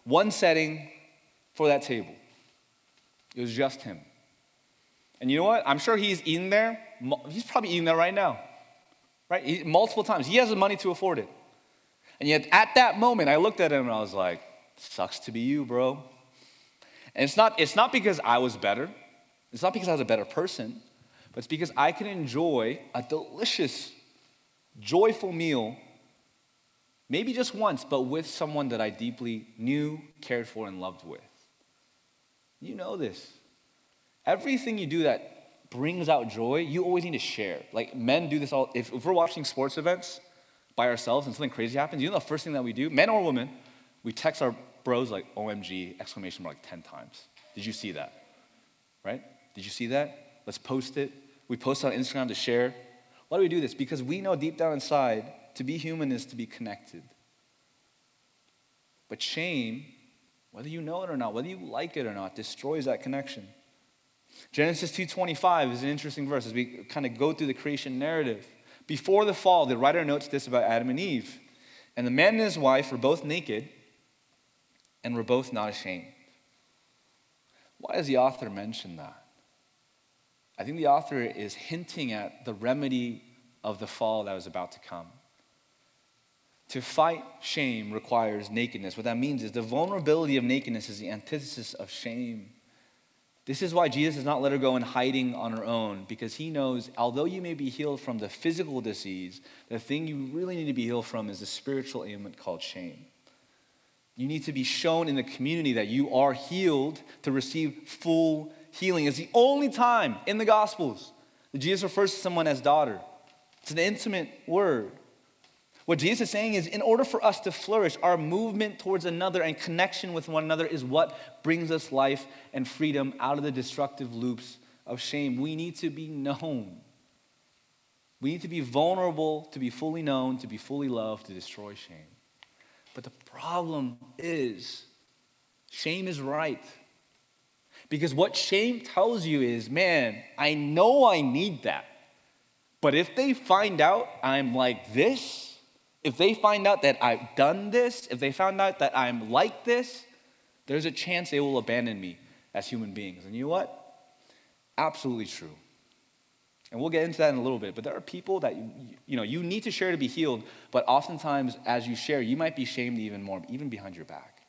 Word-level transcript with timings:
one 0.02 0.32
setting 0.32 0.90
for 1.54 1.68
that 1.68 1.82
table. 1.82 2.12
It 3.36 3.42
was 3.42 3.54
just 3.54 3.82
him. 3.82 4.00
And 5.20 5.30
you 5.30 5.36
know 5.36 5.44
what? 5.44 5.62
I'm 5.64 5.78
sure 5.78 5.96
he's 5.96 6.20
eating 6.24 6.50
there. 6.50 6.80
He's 7.28 7.44
probably 7.44 7.70
eating 7.70 7.84
there 7.84 7.96
right 7.96 8.12
now, 8.12 8.40
right? 9.30 9.44
He, 9.44 9.62
multiple 9.62 10.02
times. 10.02 10.26
He 10.26 10.38
has 10.38 10.48
the 10.48 10.56
money 10.56 10.74
to 10.78 10.90
afford 10.90 11.20
it. 11.20 11.28
And 12.18 12.28
yet 12.28 12.48
at 12.50 12.70
that 12.74 12.98
moment, 12.98 13.28
I 13.28 13.36
looked 13.36 13.60
at 13.60 13.70
him 13.70 13.82
and 13.82 13.92
I 13.92 14.00
was 14.00 14.12
like, 14.12 14.42
sucks 14.76 15.20
to 15.20 15.30
be 15.30 15.38
you, 15.38 15.64
bro. 15.64 16.02
And 17.14 17.22
it's 17.22 17.36
not, 17.36 17.60
it's 17.60 17.76
not 17.76 17.92
because 17.92 18.18
I 18.24 18.38
was 18.38 18.56
better. 18.56 18.90
It's 19.52 19.62
not 19.62 19.72
because 19.72 19.88
I 19.88 19.92
was 19.92 20.00
a 20.00 20.04
better 20.04 20.24
person, 20.24 20.82
but 21.30 21.38
it's 21.38 21.46
because 21.46 21.70
I 21.76 21.92
can 21.92 22.08
enjoy 22.08 22.80
a 22.92 23.02
delicious 23.02 23.92
joyful 24.80 25.30
meal, 25.30 25.76
maybe 27.08 27.32
just 27.32 27.54
once, 27.54 27.84
but 27.84 28.02
with 28.02 28.26
someone 28.26 28.68
that 28.70 28.80
I 28.80 28.90
deeply 28.90 29.46
knew, 29.58 30.00
cared 30.20 30.48
for, 30.48 30.66
and 30.66 30.80
loved 30.80 31.06
with. 31.06 31.20
You 32.60 32.74
know 32.74 32.96
this. 32.96 33.30
Everything 34.26 34.78
you 34.78 34.86
do 34.86 35.02
that 35.04 35.70
brings 35.70 36.08
out 36.08 36.30
joy, 36.30 36.58
you 36.58 36.84
always 36.84 37.04
need 37.04 37.12
to 37.12 37.18
share. 37.18 37.62
Like 37.72 37.94
men 37.94 38.28
do 38.28 38.38
this 38.38 38.52
all. 38.52 38.70
If, 38.74 38.92
if 38.92 39.04
we're 39.04 39.12
watching 39.12 39.44
sports 39.44 39.76
events 39.76 40.20
by 40.76 40.88
ourselves 40.88 41.26
and 41.26 41.34
something 41.34 41.50
crazy 41.50 41.78
happens, 41.78 42.02
you 42.02 42.08
know 42.08 42.14
the 42.14 42.20
first 42.20 42.44
thing 42.44 42.52
that 42.54 42.64
we 42.64 42.72
do, 42.72 42.88
men 42.90 43.10
or 43.10 43.22
women, 43.24 43.50
we 44.02 44.12
text 44.12 44.40
our 44.40 44.54
bros 44.84 45.10
like 45.10 45.34
OMG, 45.34 46.00
exclamation 46.00 46.42
mark, 46.42 46.56
like 46.56 46.70
10 46.70 46.82
times. 46.82 47.24
Did 47.54 47.66
you 47.66 47.72
see 47.72 47.92
that? 47.92 48.12
Right? 49.04 49.22
Did 49.54 49.64
you 49.64 49.70
see 49.70 49.88
that? 49.88 50.40
Let's 50.46 50.58
post 50.58 50.96
it. 50.96 51.12
We 51.48 51.56
post 51.56 51.84
on 51.84 51.92
Instagram 51.92 52.28
to 52.28 52.34
share. 52.34 52.74
Why 53.28 53.38
do 53.38 53.42
we 53.42 53.48
do 53.48 53.60
this? 53.60 53.74
Because 53.74 54.02
we 54.02 54.20
know 54.20 54.36
deep 54.36 54.56
down 54.56 54.72
inside 54.72 55.32
to 55.54 55.64
be 55.64 55.76
human 55.76 56.12
is 56.12 56.26
to 56.26 56.36
be 56.36 56.46
connected. 56.46 57.02
But 59.08 59.22
shame, 59.22 59.84
whether 60.50 60.68
you 60.68 60.80
know 60.80 61.02
it 61.02 61.10
or 61.10 61.16
not, 61.16 61.34
whether 61.34 61.48
you 61.48 61.58
like 61.58 61.96
it 61.96 62.06
or 62.06 62.14
not, 62.14 62.34
destroys 62.34 62.84
that 62.86 63.02
connection. 63.02 63.48
Genesis 64.52 64.92
2:25 64.92 65.72
is 65.72 65.82
an 65.82 65.88
interesting 65.88 66.28
verse 66.28 66.46
as 66.46 66.52
we 66.52 66.84
kind 66.84 67.06
of 67.06 67.16
go 67.18 67.32
through 67.32 67.46
the 67.46 67.54
creation 67.54 67.98
narrative. 67.98 68.46
Before 68.86 69.24
the 69.24 69.34
fall, 69.34 69.66
the 69.66 69.76
writer 69.76 70.04
notes 70.04 70.28
this 70.28 70.46
about 70.46 70.64
Adam 70.64 70.90
and 70.90 71.00
Eve. 71.00 71.40
And 71.96 72.06
the 72.06 72.10
man 72.10 72.34
and 72.34 72.42
his 72.42 72.58
wife 72.58 72.90
were 72.90 72.98
both 72.98 73.24
naked 73.24 73.68
and 75.02 75.14
were 75.14 75.22
both 75.22 75.52
not 75.52 75.68
ashamed. 75.68 76.12
Why 77.78 77.96
does 77.96 78.06
the 78.06 78.16
author 78.16 78.50
mention 78.50 78.96
that? 78.96 79.22
I 80.58 80.64
think 80.64 80.76
the 80.76 80.86
author 80.86 81.20
is 81.20 81.54
hinting 81.54 82.12
at 82.12 82.44
the 82.44 82.54
remedy 82.54 83.22
of 83.62 83.78
the 83.78 83.86
fall 83.86 84.24
that 84.24 84.34
was 84.34 84.46
about 84.46 84.72
to 84.72 84.78
come. 84.80 85.06
To 86.74 86.82
fight 86.82 87.24
shame 87.40 87.92
requires 87.92 88.50
nakedness. 88.50 88.96
What 88.96 89.04
that 89.04 89.16
means 89.16 89.44
is 89.44 89.52
the 89.52 89.62
vulnerability 89.62 90.36
of 90.36 90.42
nakedness 90.42 90.88
is 90.88 90.98
the 90.98 91.08
antithesis 91.08 91.72
of 91.74 91.88
shame. 91.88 92.50
This 93.46 93.62
is 93.62 93.72
why 93.72 93.88
Jesus 93.88 94.16
does 94.16 94.24
not 94.24 94.42
let 94.42 94.50
her 94.50 94.58
go 94.58 94.74
in 94.74 94.82
hiding 94.82 95.36
on 95.36 95.52
her 95.52 95.64
own, 95.64 96.04
because 96.08 96.34
he 96.34 96.50
knows, 96.50 96.90
although 96.98 97.26
you 97.26 97.40
may 97.40 97.54
be 97.54 97.68
healed 97.68 98.00
from 98.00 98.18
the 98.18 98.28
physical 98.28 98.80
disease, 98.80 99.40
the 99.68 99.78
thing 99.78 100.08
you 100.08 100.28
really 100.32 100.56
need 100.56 100.64
to 100.64 100.72
be 100.72 100.82
healed 100.82 101.06
from 101.06 101.30
is 101.30 101.38
the 101.38 101.46
spiritual 101.46 102.04
ailment 102.04 102.36
called 102.36 102.60
shame. 102.60 103.06
You 104.16 104.26
need 104.26 104.42
to 104.46 104.52
be 104.52 104.64
shown 104.64 105.06
in 105.06 105.14
the 105.14 105.22
community 105.22 105.74
that 105.74 105.86
you 105.86 106.12
are 106.12 106.32
healed 106.32 107.00
to 107.22 107.30
receive 107.30 107.82
full 107.86 108.52
healing 108.72 109.04
is 109.04 109.16
the 109.16 109.28
only 109.32 109.68
time 109.68 110.16
in 110.26 110.38
the 110.38 110.44
Gospels 110.44 111.12
that 111.52 111.58
Jesus 111.58 111.84
refers 111.84 112.12
to 112.12 112.18
someone 112.18 112.48
as 112.48 112.60
daughter. 112.60 112.98
It's 113.62 113.70
an 113.70 113.78
intimate 113.78 114.28
word. 114.48 114.90
What 115.86 115.98
Jesus 115.98 116.28
is 116.28 116.30
saying 116.30 116.54
is, 116.54 116.66
in 116.66 116.80
order 116.80 117.04
for 117.04 117.22
us 117.22 117.40
to 117.40 117.52
flourish, 117.52 117.98
our 118.02 118.16
movement 118.16 118.78
towards 118.78 119.04
another 119.04 119.42
and 119.42 119.56
connection 119.56 120.14
with 120.14 120.28
one 120.28 120.44
another 120.44 120.66
is 120.66 120.82
what 120.82 121.42
brings 121.42 121.70
us 121.70 121.92
life 121.92 122.26
and 122.54 122.66
freedom 122.66 123.12
out 123.20 123.36
of 123.36 123.44
the 123.44 123.52
destructive 123.52 124.14
loops 124.14 124.56
of 124.86 125.00
shame. 125.00 125.36
We 125.36 125.56
need 125.56 125.76
to 125.76 125.90
be 125.90 126.08
known. 126.08 126.80
We 128.22 128.30
need 128.30 128.42
to 128.42 128.48
be 128.48 128.60
vulnerable 128.60 129.42
to 129.52 129.58
be 129.58 129.68
fully 129.68 130.00
known, 130.00 130.38
to 130.38 130.46
be 130.46 130.56
fully 130.56 130.88
loved, 130.88 131.26
to 131.26 131.34
destroy 131.34 131.74
shame. 131.74 131.96
But 132.94 133.04
the 133.04 133.10
problem 133.10 133.98
is, 134.16 134.84
shame 135.70 136.08
is 136.08 136.18
right. 136.18 136.64
Because 137.90 138.14
what 138.14 138.34
shame 138.34 138.80
tells 138.80 139.26
you 139.26 139.42
is, 139.42 139.68
man, 139.68 140.22
I 140.38 140.54
know 140.54 141.06
I 141.06 141.20
need 141.20 141.64
that. 141.64 141.84
But 142.80 142.94
if 142.94 143.14
they 143.14 143.34
find 143.34 143.82
out 143.82 144.08
I'm 144.22 144.54
like 144.54 144.94
this, 144.94 145.53
if 146.04 146.18
they 146.18 146.34
find 146.34 146.66
out 146.66 146.82
that 146.82 147.02
I've 147.02 147.34
done 147.34 147.70
this, 147.70 148.06
if 148.10 148.20
they 148.20 148.30
found 148.30 148.60
out 148.60 148.78
that 148.80 148.96
I'm 148.96 149.30
like 149.30 149.64
this, 149.64 150.04
there's 150.66 150.84
a 150.84 150.90
chance 150.90 151.30
they 151.30 151.40
will 151.40 151.58
abandon 151.58 152.00
me 152.00 152.18
as 152.52 152.68
human 152.68 152.92
beings. 152.92 153.24
And 153.24 153.34
you 153.34 153.44
know 153.44 153.48
what? 153.48 153.80
Absolutely 154.76 155.26
true. 155.26 155.50
And 156.70 156.80
we'll 156.80 156.90
get 156.90 157.04
into 157.04 157.18
that 157.18 157.30
in 157.30 157.36
a 157.36 157.42
little 157.42 157.58
bit. 157.58 157.74
But 157.74 157.84
there 157.84 157.96
are 157.96 158.00
people 158.00 158.40
that 158.40 158.54
you, 158.56 158.70
you 159.06 159.16
know 159.16 159.22
you 159.22 159.42
need 159.42 159.62
to 159.62 159.70
share 159.70 159.92
to 159.92 159.96
be 159.96 160.06
healed, 160.06 160.42
but 160.70 160.84
oftentimes 160.86 161.56
as 161.64 161.86
you 161.86 161.96
share, 161.96 162.20
you 162.20 162.36
might 162.36 162.56
be 162.56 162.64
shamed 162.64 162.98
even 162.98 163.22
more, 163.22 163.42
even 163.48 163.68
behind 163.68 163.96
your 163.96 164.04
back. 164.04 164.42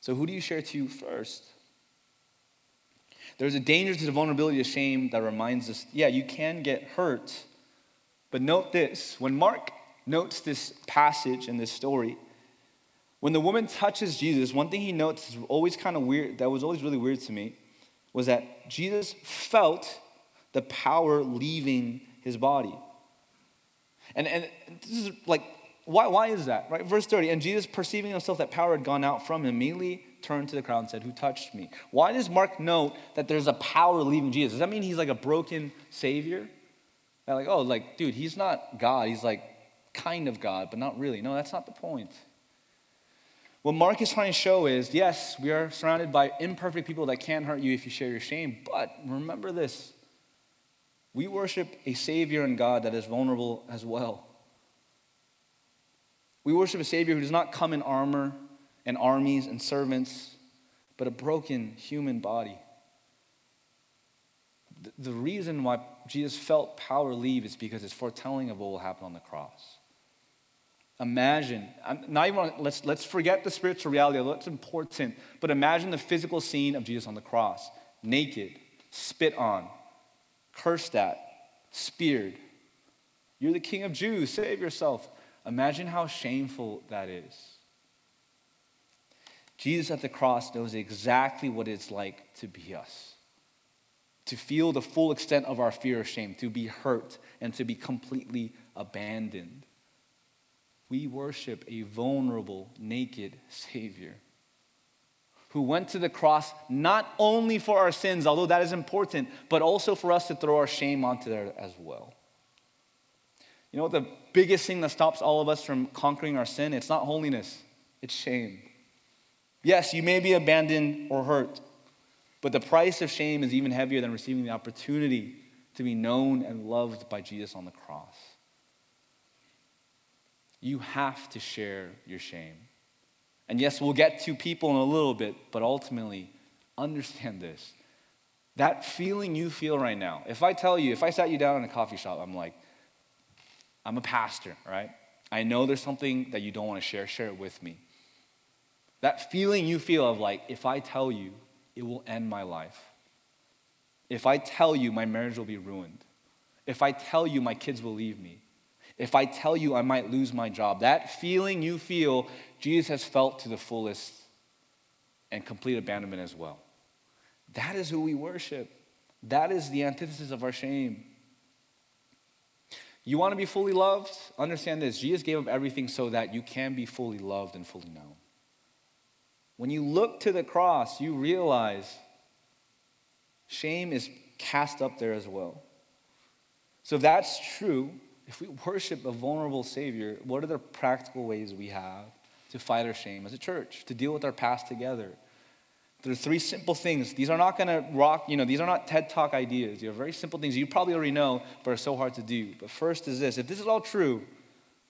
So 0.00 0.14
who 0.14 0.26
do 0.26 0.32
you 0.32 0.40
share 0.40 0.62
to 0.62 0.88
first? 0.88 1.44
There's 3.38 3.54
a 3.54 3.60
danger 3.60 3.94
to 3.94 4.06
the 4.06 4.12
vulnerability 4.12 4.60
of 4.60 4.66
shame 4.66 5.10
that 5.10 5.22
reminds 5.22 5.68
us, 5.68 5.84
yeah, 5.92 6.06
you 6.06 6.24
can 6.24 6.62
get 6.62 6.82
hurt. 6.84 7.44
But 8.30 8.40
note 8.40 8.72
this 8.72 9.16
when 9.18 9.36
Mark 9.36 9.72
notes 10.06 10.40
this 10.40 10.74
passage 10.86 11.48
and 11.48 11.58
this 11.58 11.70
story, 11.70 12.16
when 13.20 13.32
the 13.32 13.40
woman 13.40 13.66
touches 13.66 14.16
Jesus, 14.16 14.52
one 14.52 14.68
thing 14.68 14.80
he 14.80 14.92
notes 14.92 15.30
is 15.30 15.36
always 15.48 15.76
kind 15.76 15.96
of 15.96 16.02
weird, 16.02 16.38
that 16.38 16.50
was 16.50 16.62
always 16.62 16.82
really 16.82 16.98
weird 16.98 17.20
to 17.22 17.32
me, 17.32 17.56
was 18.12 18.26
that 18.26 18.68
Jesus 18.68 19.14
felt 19.22 20.00
the 20.52 20.62
power 20.62 21.22
leaving 21.22 22.00
his 22.22 22.36
body. 22.36 22.74
And, 24.14 24.26
and 24.26 24.48
this 24.82 25.06
is 25.06 25.10
like, 25.26 25.42
why, 25.84 26.06
why 26.06 26.28
is 26.28 26.46
that? 26.46 26.68
Right? 26.70 26.84
Verse 26.84 27.06
30, 27.06 27.30
and 27.30 27.42
Jesus, 27.42 27.66
perceiving 27.66 28.10
himself 28.10 28.38
that 28.38 28.50
power 28.50 28.72
had 28.76 28.84
gone 28.84 29.04
out 29.04 29.26
from 29.26 29.44
him, 29.44 29.54
immediately 29.54 30.04
turned 30.22 30.48
to 30.48 30.56
the 30.56 30.62
crowd 30.62 30.80
and 30.80 30.90
said, 30.90 31.02
Who 31.04 31.12
touched 31.12 31.54
me? 31.54 31.70
Why 31.92 32.12
does 32.12 32.28
Mark 32.28 32.58
note 32.58 32.96
that 33.14 33.28
there's 33.28 33.46
a 33.46 33.52
power 33.54 34.02
leaving 34.02 34.32
Jesus? 34.32 34.52
Does 34.52 34.60
that 34.60 34.68
mean 34.68 34.82
he's 34.82 34.96
like 34.96 35.08
a 35.08 35.14
broken 35.14 35.70
savior? 35.90 36.48
They're 37.24 37.34
like, 37.34 37.48
oh, 37.48 37.60
like, 37.60 37.96
dude, 37.96 38.14
he's 38.14 38.36
not 38.36 38.78
God. 38.78 39.08
He's 39.08 39.22
like 39.22 39.42
kind 39.96 40.28
of 40.28 40.38
God, 40.38 40.68
but 40.70 40.78
not 40.78 40.98
really. 40.98 41.20
No, 41.20 41.34
that's 41.34 41.52
not 41.52 41.66
the 41.66 41.72
point. 41.72 42.12
What 43.62 43.72
Mark 43.72 44.00
is 44.00 44.12
trying 44.12 44.28
to 44.28 44.38
show 44.38 44.66
is 44.66 44.94
yes, 44.94 45.34
we 45.40 45.50
are 45.50 45.70
surrounded 45.70 46.12
by 46.12 46.30
imperfect 46.38 46.86
people 46.86 47.06
that 47.06 47.16
can 47.16 47.42
hurt 47.42 47.58
you 47.58 47.74
if 47.74 47.84
you 47.84 47.90
share 47.90 48.10
your 48.10 48.20
shame, 48.20 48.58
but 48.70 48.92
remember 49.04 49.50
this 49.50 49.92
we 51.16 51.26
worship 51.26 51.68
a 51.86 51.94
Savior 51.94 52.44
and 52.44 52.58
God 52.58 52.82
that 52.82 52.94
is 52.94 53.06
vulnerable 53.06 53.64
as 53.70 53.86
well. 53.86 54.26
We 56.44 56.52
worship 56.52 56.78
a 56.78 56.84
Savior 56.84 57.14
who 57.14 57.22
does 57.22 57.30
not 57.30 57.52
come 57.52 57.72
in 57.72 57.80
armor 57.80 58.34
and 58.84 58.98
armies 58.98 59.46
and 59.46 59.60
servants, 59.60 60.36
but 60.98 61.08
a 61.08 61.10
broken 61.10 61.72
human 61.76 62.20
body. 62.20 62.58
The 64.98 65.10
reason 65.10 65.64
why 65.64 65.80
Jesus 66.06 66.38
felt 66.38 66.76
power 66.76 67.14
leave 67.14 67.46
is 67.46 67.56
because 67.56 67.82
it's 67.82 67.94
foretelling 67.94 68.50
of 68.50 68.60
what 68.60 68.70
will 68.70 68.78
happen 68.78 69.06
on 69.06 69.14
the 69.14 69.20
cross. 69.20 69.75
Imagine, 70.98 71.68
not 72.08 72.28
even 72.28 72.52
let's 72.58 72.86
let's 72.86 73.04
forget 73.04 73.44
the 73.44 73.50
spiritual 73.50 73.92
reality, 73.92 74.18
that's 74.22 74.46
important, 74.46 75.14
but 75.40 75.50
imagine 75.50 75.90
the 75.90 75.98
physical 75.98 76.40
scene 76.40 76.74
of 76.74 76.84
Jesus 76.84 77.06
on 77.06 77.14
the 77.14 77.20
cross, 77.20 77.70
naked, 78.02 78.52
spit 78.90 79.36
on, 79.36 79.68
cursed 80.54 80.96
at, 80.96 81.18
speared. 81.70 82.34
You're 83.38 83.52
the 83.52 83.60
king 83.60 83.82
of 83.82 83.92
Jews, 83.92 84.30
save 84.30 84.60
yourself. 84.60 85.06
Imagine 85.44 85.86
how 85.86 86.06
shameful 86.06 86.82
that 86.88 87.10
is. 87.10 87.34
Jesus 89.58 89.90
at 89.90 90.00
the 90.00 90.08
cross 90.08 90.54
knows 90.54 90.74
exactly 90.74 91.50
what 91.50 91.68
it's 91.68 91.90
like 91.90 92.34
to 92.36 92.46
be 92.46 92.74
us, 92.74 93.16
to 94.24 94.36
feel 94.36 94.72
the 94.72 94.80
full 94.80 95.12
extent 95.12 95.44
of 95.44 95.60
our 95.60 95.70
fear 95.70 96.00
of 96.00 96.08
shame, 96.08 96.34
to 96.36 96.48
be 96.48 96.68
hurt, 96.68 97.18
and 97.42 97.52
to 97.54 97.64
be 97.64 97.74
completely 97.74 98.54
abandoned. 98.74 99.65
We 100.88 101.06
worship 101.06 101.64
a 101.68 101.82
vulnerable, 101.82 102.70
naked 102.78 103.36
Savior 103.48 104.16
who 105.50 105.62
went 105.62 105.88
to 105.88 105.98
the 105.98 106.10
cross 106.10 106.52
not 106.68 107.14
only 107.18 107.58
for 107.58 107.78
our 107.78 107.90
sins, 107.90 108.26
although 108.26 108.44
that 108.44 108.60
is 108.60 108.72
important, 108.72 109.28
but 109.48 109.62
also 109.62 109.94
for 109.94 110.12
us 110.12 110.28
to 110.28 110.34
throw 110.34 110.58
our 110.58 110.66
shame 110.66 111.02
onto 111.02 111.30
there 111.30 111.50
as 111.58 111.72
well. 111.78 112.12
You 113.72 113.78
know 113.78 113.84
what 113.84 113.92
the 113.92 114.06
biggest 114.34 114.66
thing 114.66 114.82
that 114.82 114.90
stops 114.90 115.22
all 115.22 115.40
of 115.40 115.48
us 115.48 115.64
from 115.64 115.86
conquering 115.86 116.36
our 116.36 116.44
sin? 116.44 116.74
It's 116.74 116.90
not 116.90 117.04
holiness, 117.04 117.62
it's 118.02 118.14
shame. 118.14 118.60
Yes, 119.62 119.94
you 119.94 120.02
may 120.02 120.20
be 120.20 120.34
abandoned 120.34 121.10
or 121.10 121.24
hurt, 121.24 121.60
but 122.42 122.52
the 122.52 122.60
price 122.60 123.00
of 123.00 123.10
shame 123.10 123.42
is 123.42 123.54
even 123.54 123.70
heavier 123.70 124.00
than 124.00 124.12
receiving 124.12 124.44
the 124.44 124.50
opportunity 124.50 125.36
to 125.76 125.82
be 125.82 125.94
known 125.94 126.42
and 126.42 126.66
loved 126.66 127.08
by 127.08 127.20
Jesus 127.20 127.54
on 127.54 127.64
the 127.64 127.70
cross. 127.70 128.14
You 130.66 130.80
have 130.80 131.28
to 131.30 131.38
share 131.38 131.90
your 132.06 132.18
shame. 132.18 132.56
And 133.48 133.60
yes, 133.60 133.80
we'll 133.80 133.92
get 133.92 134.18
to 134.22 134.34
people 134.34 134.70
in 134.70 134.74
a 134.74 134.82
little 134.82 135.14
bit, 135.14 135.36
but 135.52 135.62
ultimately, 135.62 136.28
understand 136.76 137.40
this. 137.40 137.72
That 138.56 138.84
feeling 138.84 139.36
you 139.36 139.48
feel 139.48 139.78
right 139.78 139.96
now, 139.96 140.24
if 140.26 140.42
I 140.42 140.54
tell 140.54 140.76
you, 140.76 140.92
if 140.92 141.04
I 141.04 141.10
sat 141.10 141.30
you 141.30 141.38
down 141.38 141.58
in 141.58 141.62
a 141.70 141.72
coffee 141.72 141.96
shop, 141.96 142.18
I'm 142.20 142.34
like, 142.34 142.52
I'm 143.84 143.96
a 143.96 144.00
pastor, 144.00 144.56
right? 144.68 144.90
I 145.30 145.44
know 145.44 145.66
there's 145.66 145.80
something 145.80 146.32
that 146.32 146.42
you 146.42 146.50
don't 146.50 146.66
want 146.66 146.82
to 146.82 146.88
share, 146.88 147.06
share 147.06 147.28
it 147.28 147.38
with 147.38 147.62
me. 147.62 147.78
That 149.02 149.30
feeling 149.30 149.68
you 149.68 149.78
feel 149.78 150.04
of 150.04 150.18
like, 150.18 150.42
if 150.48 150.66
I 150.66 150.80
tell 150.80 151.12
you, 151.12 151.30
it 151.76 151.84
will 151.84 152.02
end 152.08 152.28
my 152.28 152.42
life. 152.42 152.80
If 154.10 154.26
I 154.26 154.38
tell 154.38 154.74
you, 154.74 154.90
my 154.90 155.04
marriage 155.04 155.38
will 155.38 155.44
be 155.44 155.58
ruined. 155.58 156.04
If 156.66 156.82
I 156.82 156.90
tell 156.90 157.24
you, 157.24 157.40
my 157.40 157.54
kids 157.54 157.80
will 157.80 157.94
leave 157.94 158.18
me. 158.18 158.40
If 158.98 159.14
I 159.14 159.26
tell 159.26 159.56
you, 159.56 159.74
I 159.74 159.82
might 159.82 160.10
lose 160.10 160.32
my 160.32 160.48
job. 160.48 160.80
That 160.80 161.20
feeling 161.20 161.62
you 161.62 161.78
feel, 161.78 162.28
Jesus 162.60 162.88
has 162.88 163.04
felt 163.04 163.40
to 163.40 163.48
the 163.48 163.56
fullest 163.56 164.12
and 165.30 165.44
complete 165.44 165.76
abandonment 165.76 166.22
as 166.22 166.34
well. 166.34 166.58
That 167.54 167.76
is 167.76 167.90
who 167.90 168.00
we 168.00 168.14
worship. 168.14 168.70
That 169.24 169.52
is 169.52 169.70
the 169.70 169.84
antithesis 169.84 170.30
of 170.30 170.42
our 170.42 170.52
shame. 170.52 171.04
You 173.04 173.18
want 173.18 173.32
to 173.32 173.36
be 173.36 173.44
fully 173.44 173.72
loved? 173.72 174.10
Understand 174.38 174.82
this 174.82 174.98
Jesus 174.98 175.22
gave 175.22 175.38
up 175.38 175.46
everything 175.46 175.88
so 175.88 176.10
that 176.10 176.34
you 176.34 176.42
can 176.42 176.74
be 176.74 176.86
fully 176.86 177.18
loved 177.18 177.54
and 177.54 177.66
fully 177.66 177.88
known. 177.88 178.14
When 179.56 179.70
you 179.70 179.84
look 179.84 180.20
to 180.20 180.32
the 180.32 180.42
cross, 180.42 181.00
you 181.00 181.14
realize 181.14 181.94
shame 183.46 183.92
is 183.92 184.10
cast 184.38 184.82
up 184.82 184.98
there 184.98 185.12
as 185.12 185.28
well. 185.28 185.62
So 186.82 186.96
if 186.96 187.02
that's 187.02 187.40
true, 187.58 187.92
if 188.26 188.40
we 188.40 188.48
worship 188.66 189.04
a 189.04 189.12
vulnerable 189.12 189.62
Savior, 189.62 190.18
what 190.24 190.42
are 190.42 190.48
the 190.48 190.58
practical 190.58 191.24
ways 191.24 191.54
we 191.54 191.68
have 191.68 192.06
to 192.50 192.58
fight 192.58 192.86
our 192.86 192.94
shame 192.94 193.26
as 193.26 193.32
a 193.32 193.38
church, 193.38 193.84
to 193.86 193.94
deal 193.94 194.12
with 194.12 194.24
our 194.24 194.32
past 194.32 194.66
together? 194.66 195.10
There 196.02 196.12
are 196.12 196.16
three 196.16 196.38
simple 196.38 196.74
things. 196.74 197.14
These 197.14 197.30
are 197.30 197.38
not 197.38 197.56
going 197.56 197.68
to 197.68 197.84
rock, 197.92 198.26
you 198.28 198.36
know, 198.36 198.44
these 198.44 198.60
are 198.60 198.66
not 198.66 198.86
TED 198.86 199.10
Talk 199.10 199.34
ideas. 199.34 199.80
These 199.80 199.88
are 199.88 199.92
very 199.92 200.12
simple 200.12 200.38
things 200.38 200.56
you 200.56 200.66
probably 200.66 200.94
already 200.94 201.10
know, 201.10 201.42
but 201.64 201.72
are 201.72 201.76
so 201.76 201.96
hard 201.96 202.14
to 202.14 202.22
do. 202.22 202.54
But 202.60 202.70
first 202.70 203.08
is 203.08 203.18
this 203.18 203.38
if 203.38 203.46
this 203.46 203.60
is 203.60 203.66
all 203.66 203.80
true, 203.80 204.22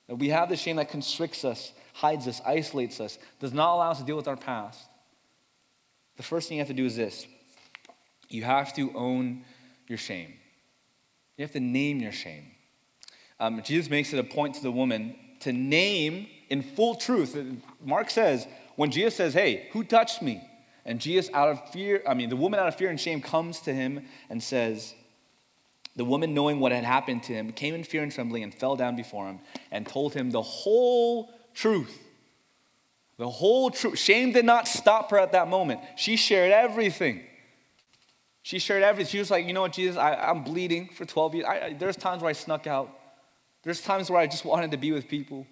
that 0.07 0.15
we 0.15 0.29
have 0.29 0.49
the 0.49 0.55
shame 0.55 0.77
that 0.77 0.89
constricts 0.89 1.43
us, 1.43 1.71
hides 1.93 2.27
us, 2.27 2.41
isolates 2.45 2.99
us, 2.99 3.17
does 3.39 3.53
not 3.53 3.75
allow 3.75 3.91
us 3.91 3.99
to 3.99 4.05
deal 4.05 4.15
with 4.15 4.27
our 4.27 4.37
past, 4.37 4.87
the 6.17 6.23
first 6.23 6.49
thing 6.49 6.57
you 6.57 6.61
have 6.61 6.67
to 6.67 6.73
do 6.73 6.85
is 6.85 6.95
this 6.95 7.27
you 8.29 8.43
have 8.43 8.73
to 8.75 8.91
own 8.93 9.43
your 9.87 9.97
shame. 9.97 10.33
You 11.37 11.43
have 11.43 11.53
to 11.53 11.59
name 11.59 11.99
your 11.99 12.11
shame. 12.11 12.51
Um, 13.39 13.61
Jesus 13.63 13.89
makes 13.89 14.13
it 14.13 14.19
a 14.19 14.23
point 14.23 14.55
to 14.55 14.63
the 14.63 14.71
woman 14.71 15.15
to 15.41 15.53
name 15.53 16.27
in 16.49 16.61
full 16.61 16.95
truth. 16.95 17.37
Mark 17.83 18.09
says, 18.09 18.47
when 18.75 18.91
Jesus 18.91 19.15
says, 19.15 19.33
Hey, 19.33 19.67
who 19.71 19.83
touched 19.83 20.21
me? 20.21 20.41
And 20.85 21.01
Jesus, 21.01 21.29
out 21.33 21.49
of 21.49 21.69
fear, 21.71 22.01
I 22.07 22.13
mean, 22.13 22.29
the 22.29 22.37
woman 22.37 22.59
out 22.59 22.69
of 22.69 22.75
fear 22.75 22.89
and 22.89 22.99
shame 22.99 23.21
comes 23.21 23.59
to 23.61 23.73
him 23.73 24.05
and 24.29 24.41
says, 24.41 24.93
The 25.97 26.05
woman, 26.05 26.33
knowing 26.33 26.61
what 26.61 26.71
had 26.71 26.85
happened 26.85 27.23
to 27.23 27.33
him, 27.33 27.51
came 27.51 27.75
in 27.75 27.83
fear 27.83 28.03
and 28.03 28.11
trembling 28.11 28.43
and 28.43 28.53
fell 28.53 28.77
down 28.77 28.95
before 28.95 29.27
him 29.27 29.39
and 29.69 29.85
told 29.85 30.13
him 30.13 30.31
the 30.31 30.41
whole 30.41 31.33
truth. 31.53 31.99
The 33.17 33.29
whole 33.29 33.69
truth. 33.69 33.99
Shame 33.99 34.31
did 34.31 34.45
not 34.45 34.67
stop 34.67 35.11
her 35.11 35.19
at 35.19 35.33
that 35.33 35.49
moment. 35.49 35.81
She 35.97 36.15
shared 36.15 36.51
everything. 36.51 37.23
She 38.43 38.59
shared 38.59 38.83
everything. 38.83 39.11
She 39.11 39.19
was 39.19 39.29
like, 39.29 39.45
You 39.45 39.53
know 39.53 39.61
what, 39.61 39.73
Jesus, 39.73 39.97
I, 39.97 40.29
am 40.29 40.43
bleeding 40.43 40.87
for 40.87 41.03
12 41.03 41.35
years. 41.35 41.45
I, 41.45 41.59
I, 41.59 41.73
there's 41.73 41.97
times 41.97 42.21
where 42.21 42.29
I 42.29 42.33
snuck 42.33 42.65
out. 42.65 42.96
There's 43.67 43.81
times 43.81 44.09
where 44.09 44.17
I 44.17 44.27
just 44.27 44.45
wanted 44.45 44.71
to 44.71 44.77
be 44.77 44.93
with 44.93 45.09
people. 45.09 45.45